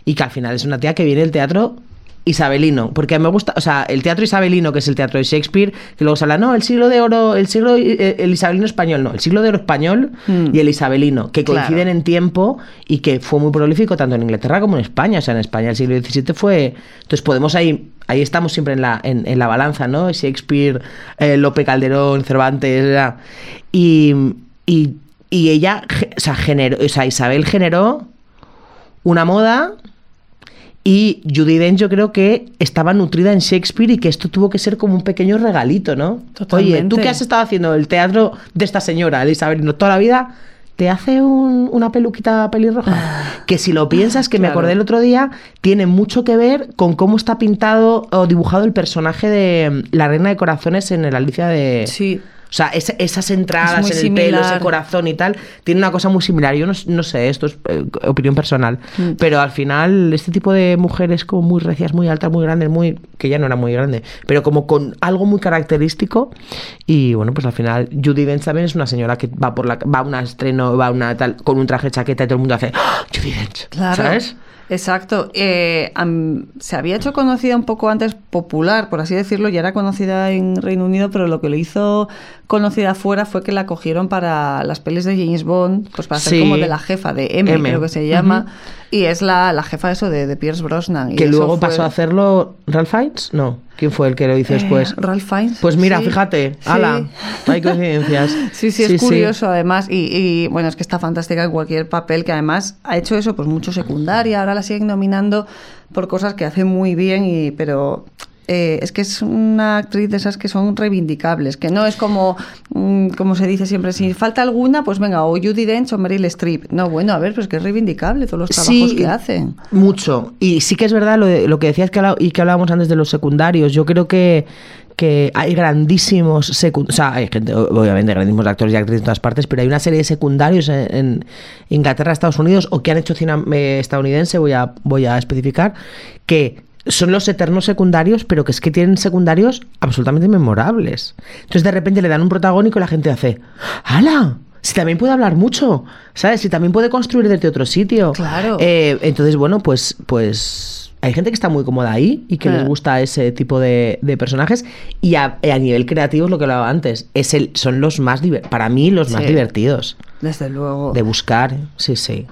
[0.03, 1.77] y que al final es una tía que viene del teatro
[2.25, 5.71] isabelino, porque me gusta, o sea, el teatro isabelino, que es el teatro de Shakespeare,
[5.97, 9.01] que luego se habla, no, el siglo de oro, el siglo, eh, el isabelino español,
[9.03, 10.47] no, el siglo de oro español Mm.
[10.53, 11.61] y el isabelino, que Claro.
[11.67, 15.21] coinciden en tiempo y que fue muy prolífico tanto en Inglaterra como en España, o
[15.21, 18.99] sea, en España el siglo XVII fue, entonces podemos ahí, ahí estamos siempre en la,
[19.03, 20.11] en, en la balanza, ¿no?
[20.11, 20.81] Shakespeare,
[21.17, 23.17] eh, Lope Calderón, Cervantes, era-
[23.71, 24.13] y,
[24.65, 24.95] y,
[25.31, 25.83] y ella,
[26.15, 28.07] o sea, generó, o sea, Isabel generó
[29.03, 29.71] una moda
[30.89, 34.57] y Judy Dench yo creo que estaba nutrida en Shakespeare y que esto tuvo que
[34.57, 36.13] ser como un pequeño regalito, ¿no?
[36.13, 37.01] Oye, tú Totalmente.
[37.01, 40.35] que has estado haciendo el teatro de esta señora, Elizabeth, no toda la vida,
[40.77, 43.43] te hace un- una peluquita pelirroja.
[43.45, 45.29] que si lo piensas, que me Ah, acordé el otro día,
[45.61, 50.29] tiene mucho que ver con cómo está pintado o dibujado el personaje de la reina
[50.29, 51.85] de corazones en el Alicia de...
[51.87, 52.21] Sí.
[52.49, 56.09] O sea, esa- esas entradas en el pelo, ese corazón y tal, tiene una cosa
[56.09, 56.55] muy similar.
[56.55, 58.79] Yo no, no sé, esto es eh, opinión personal.
[58.97, 59.11] Mm.
[59.19, 62.99] Pero al final, este tipo de mujeres como muy recias, muy altas, muy grandes, muy
[63.19, 66.31] que ya no era muy grande, pero como con algo muy característico.
[66.87, 69.75] Y bueno, pues al final, Judy Dench también es una señora que va por la
[69.75, 72.39] va a un estreno, va a una tal, con un traje chaqueta y todo el
[72.39, 73.05] mundo hace ¡Ah!
[73.15, 73.67] Judy Dench.
[73.69, 73.95] Claro.
[73.95, 74.35] ¿Sabes?
[74.69, 75.31] Exacto.
[75.33, 75.91] Eh,
[76.59, 80.55] se había hecho conocida un poco antes, popular, por así decirlo, ya era conocida en
[80.61, 82.07] Reino Unido, pero lo que lo hizo
[82.47, 86.33] conocida afuera fue que la cogieron para las pelis de James Bond, pues para ser
[86.33, 86.39] Sí.
[86.41, 87.69] como de la jefa de M, M.
[87.69, 88.45] creo que se llama,
[88.91, 91.15] y es la, la jefa eso de, de Pierce Brosnan.
[91.15, 93.57] Que luego fue- pasó a hacerlo Ralph Fiennes, no.
[93.79, 94.93] ¿Quién fue el que lo hizo Eh, después?
[94.97, 95.57] Ralph Fiennes.
[95.61, 96.05] Pues mira, sí.
[96.05, 96.69] fíjate, Sí.
[96.69, 97.07] ala,
[97.47, 98.35] hay coincidencias.
[98.51, 102.25] Sí, sí, es curioso además y, y, bueno, es que está fantástica en cualquier papel
[102.25, 105.47] que además ha hecho eso pues mucho secundaria, ahora la siguen nominando
[105.93, 108.05] por cosas que hace muy bien y pero
[108.51, 112.35] eh, es que es una actriz de esas que son reivindicables, que no es como,
[112.73, 116.25] mm, como se dice siempre, si falta alguna, pues venga, o Judy Dench o Meryl
[116.25, 116.71] Streep.
[116.71, 119.55] No, bueno, a ver, pues que es reivindicable todos los trabajos Sí, que hacen.
[119.69, 120.33] Mucho.
[120.39, 122.89] Y sí que es verdad lo, de- lo que decías que y que hablábamos antes
[122.89, 123.71] de los secundarios.
[123.71, 124.45] Yo creo que,
[124.95, 126.95] que hay grandísimos secundarios.
[126.95, 129.79] O sea, hay gente, obviamente, grandísimos actores y actrices en todas partes, pero hay una
[129.79, 131.25] serie de secundarios en, en
[131.69, 135.75] Inglaterra, Estados Unidos, o que han hecho cine eh, estadounidense, voy a, voy a especificar,
[136.25, 141.15] que son los eternos secundarios, pero que es que tienen secundarios absolutamente memorables.
[141.41, 143.39] Entonces de repente le dan un protagónico y la gente hace,
[143.83, 144.37] ¡Hala!
[144.61, 146.41] Si también puede hablar mucho, ¿sabes?
[146.41, 148.11] Si también puede construir desde otro sitio.
[148.11, 148.57] Claro.
[148.59, 152.57] Eh, entonces, bueno, pues, pues hay gente que está muy cómoda ahí y que Ah.
[152.57, 154.65] les gusta ese tipo de, de personajes.
[154.99, 157.07] Y a, a nivel creativo es lo que hablaba antes.
[157.13, 159.27] Es el, son los más para mí los más Sí.
[159.29, 160.91] divertidos Desde luego.
[160.91, 161.55] de buscar.
[161.77, 162.27] Sí, sí.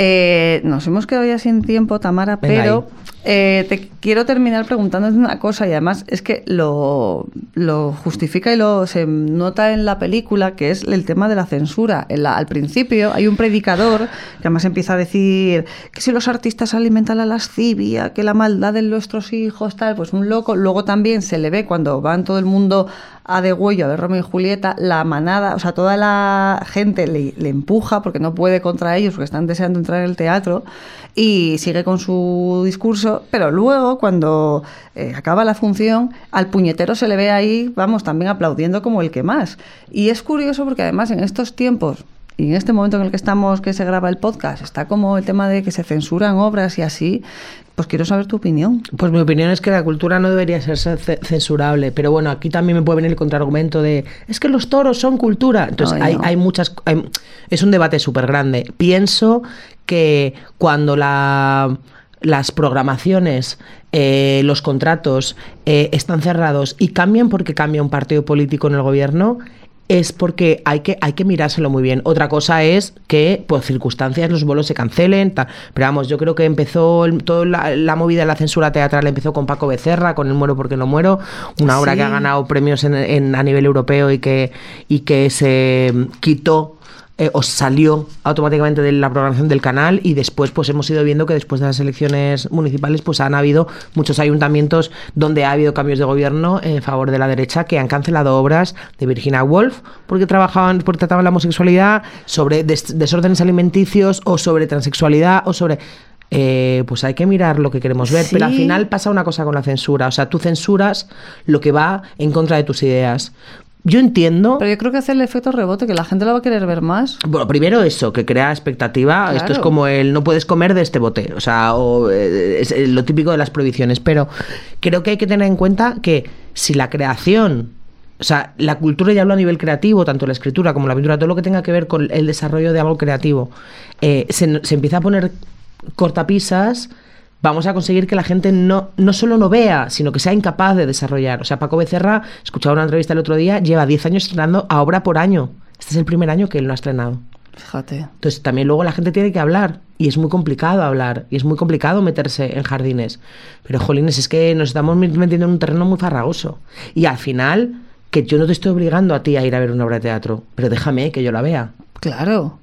[0.00, 2.88] Eh, nos hemos quedado ya sin tiempo, Tamara, pero
[3.24, 7.26] eh, te quiero terminar preguntándote una cosa y además es que lo,
[8.04, 12.06] justifica y lo se nota en la película, que es el tema de la censura.
[12.26, 14.08] Al principio hay un predicador
[14.40, 18.72] que además empieza a decir que si los artistas alimentan la lascivia, que la maldad
[18.72, 20.56] de nuestros hijos, tal, pues un loco.
[20.56, 22.86] Luego también se le ve cuando van todo el mundo
[23.24, 27.06] a de Huello a ver Romeo y Julieta, la manada, o sea, toda la gente
[27.06, 30.64] le, le empuja porque no puede contra ellos, porque están deseando entrar en el teatro,
[31.20, 34.62] y sigue con su discurso, pero luego, cuando
[34.94, 39.10] eh, acaba la función, al puñetero se le ve ahí, vamos, también aplaudiendo como el
[39.10, 39.58] que más.
[39.90, 42.04] Y es curioso porque además en estos tiempos,
[42.36, 45.18] y en este momento en el que estamos, que se graba el podcast, está como
[45.18, 47.24] el tema de que se censuran obras y así,
[47.74, 48.82] pues quiero saber tu opinión.
[48.96, 52.48] Pues mi opinión es que la cultura no debería ser ce- censurable, pero bueno, aquí
[52.48, 55.66] también me puede venir el contraargumento de es que los toros son cultura.
[55.68, 56.24] Entonces Ay, hay, no.
[56.24, 57.08] hay muchas, hay-
[57.50, 58.72] es un debate súper grande.
[58.76, 59.42] Pienso
[59.88, 61.78] que cuando la
[62.20, 63.58] las programaciones,
[63.92, 65.36] eh, los contratos
[65.66, 69.38] eh, están cerrados y cambian porque cambia un partido político en el gobierno,
[69.86, 72.00] es porque hay que, hay que mirárselo muy bien.
[72.04, 75.32] Otra cosa es que por circunstancias los vuelos se cancelen.
[75.32, 75.46] tal.
[75.72, 79.06] Pero vamos, yo creo que empezó el- toda la, la movida de la censura teatral
[79.06, 81.20] empezó con Paco Becerra, con El muero porque no muero,
[81.62, 81.98] una obra Sí.
[81.98, 84.50] que ha ganado premios en, en- a nivel europeo y que,
[84.88, 86.77] y que se mm, quitó
[87.18, 91.26] eh, o salió automáticamente de la programación del canal y después pues hemos ido viendo
[91.26, 95.98] que después de las elecciones municipales pues han habido muchos ayuntamientos donde ha habido cambios
[95.98, 100.26] de gobierno en favor de la derecha que han cancelado obras de Virginia Woolf porque
[100.26, 105.78] trabajaban porque trataban la homosexualidad sobre des- desórdenes alimenticios o sobre transexualidad o sobre
[106.30, 109.44] eh, pues hay que mirar lo que queremos ver, pero al final pasa una cosa
[109.44, 111.08] con la censura, o sea, tú censuras
[111.46, 113.32] lo que va en contra de tus ideas.
[113.84, 116.38] Yo entiendo Pero yo creo que hace el efecto rebote, que la gente lo va
[116.38, 117.18] a querer ver más.
[117.26, 119.34] bueno, primero eso, que crea expectativa.
[119.34, 121.32] Esto es como el no puedes comer de este bote.
[121.36, 124.00] O sea, o, eh, es lo típico de las prohibiciones.
[124.00, 124.28] Pero
[124.80, 127.70] creo que hay que tener en cuenta que si la creación.
[128.20, 131.16] O sea, la cultura ya hablo a nivel creativo, tanto la escritura como la pintura,
[131.18, 133.48] todo lo que tenga que ver con el desarrollo de algo creativo,
[134.00, 135.30] eh, se, se empieza a poner
[135.94, 136.90] cortapisas,
[137.42, 140.76] vamos a conseguir que la gente no, no solo no vea, sino que sea incapaz
[140.76, 141.40] de desarrollar.
[141.40, 144.82] O sea, Paco Becerra, escuchaba una entrevista el otro día, lleva 10 años estrenando a
[144.82, 145.50] obra por año.
[145.78, 147.18] Este es el primer año que él no ha estrenado.
[147.56, 147.98] Fíjate.
[147.98, 151.44] Entonces también luego la gente tiene que hablar y es muy complicado hablar y es
[151.44, 153.20] muy complicado meterse en jardines.
[153.64, 156.58] Pero jolines, es que nos estamos metiendo en un terreno muy farragoso.
[156.94, 157.80] Y al final,
[158.10, 160.02] que yo no te estoy obligando a ti a ir a ver una obra de
[160.02, 161.72] teatro, pero déjame que yo la vea.
[162.00, 162.58] Claro,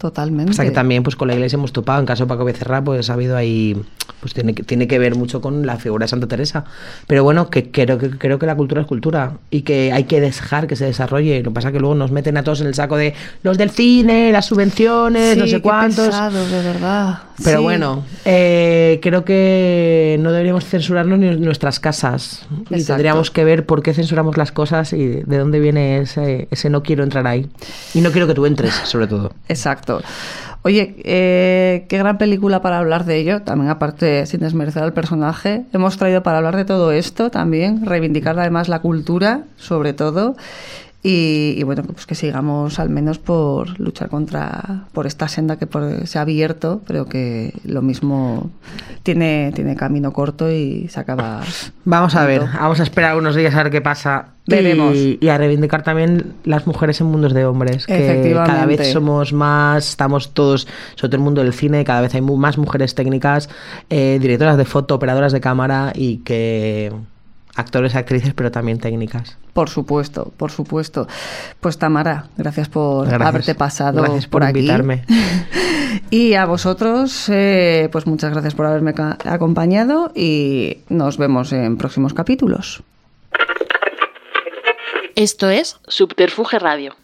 [0.00, 0.50] totalmente.
[0.50, 2.82] O sea que también pues con la iglesia hemos topado, en caso de Paco Becerra,
[2.82, 3.80] pues ha habido ahí,
[4.20, 6.64] pues tiene que, tiene que ver mucho con la figura de Santa Teresa.
[7.06, 10.20] Pero bueno, que creo, que creo que la cultura es cultura y que hay que
[10.20, 11.38] dejar que se desarrolle.
[11.42, 13.56] Lo que pasa es que luego nos meten a todos en el saco de los
[13.58, 16.06] del cine, las subvenciones, no Sí, sé qué cuántos.
[16.06, 17.18] pesados, de verdad.
[17.44, 17.62] Pero Sí.
[17.64, 22.46] bueno, eh, creo que no deberíamos censurarnos ni en nuestras casas.
[22.70, 22.86] Y Exacto.
[22.94, 26.82] tendríamos que ver por qué censuramos las cosas y de dónde viene ese, ese no
[26.82, 27.48] quiero entrar ahí.
[27.94, 29.32] Y no quiero que tú entres, sobre todo.
[29.48, 30.02] Exacto.
[30.62, 33.40] Oye, eh, qué gran película para hablar de ello.
[33.40, 38.38] También, aparte, sin desmerecer al personaje, hemos traído para hablar de todo esto también, reivindicar
[38.38, 40.36] además la cultura, sobre todo.
[41.02, 45.66] Y, y bueno, pues que sigamos al menos por luchar contra por esta senda que
[45.66, 48.50] por- se ha abierto, pero que lo mismo
[49.02, 51.40] tiene, tiene camino corto y se acaba.
[51.86, 54.26] Vamos a ver, vamos a esperar unos días a ver qué pasa.
[54.46, 54.94] Veremos.
[54.94, 57.86] Y, y a reivindicar también las mujeres en mundos de hombres.
[57.86, 58.52] Que Efectivamente.
[58.52, 62.20] cada vez somos más, estamos todos, sobre todo el mundo del cine, cada vez hay
[62.20, 63.48] más mujeres técnicas,
[63.88, 66.92] eh, directoras de foto, operadoras de cámara y que
[67.56, 69.36] actores, actrices, pero también técnicas.
[69.52, 71.06] Por supuesto, por supuesto.
[71.60, 73.28] Pues Tamara, gracias por Gracias.
[73.28, 74.58] haberte pasado Gracias por, por, aquí.
[74.60, 75.04] invitarme.
[76.10, 78.94] Y a vosotros, eh, pues muchas gracias por haberme
[79.24, 82.82] acompañado y nos vemos en próximos capítulos.
[85.16, 86.94] Esto es Subterfuge Radio.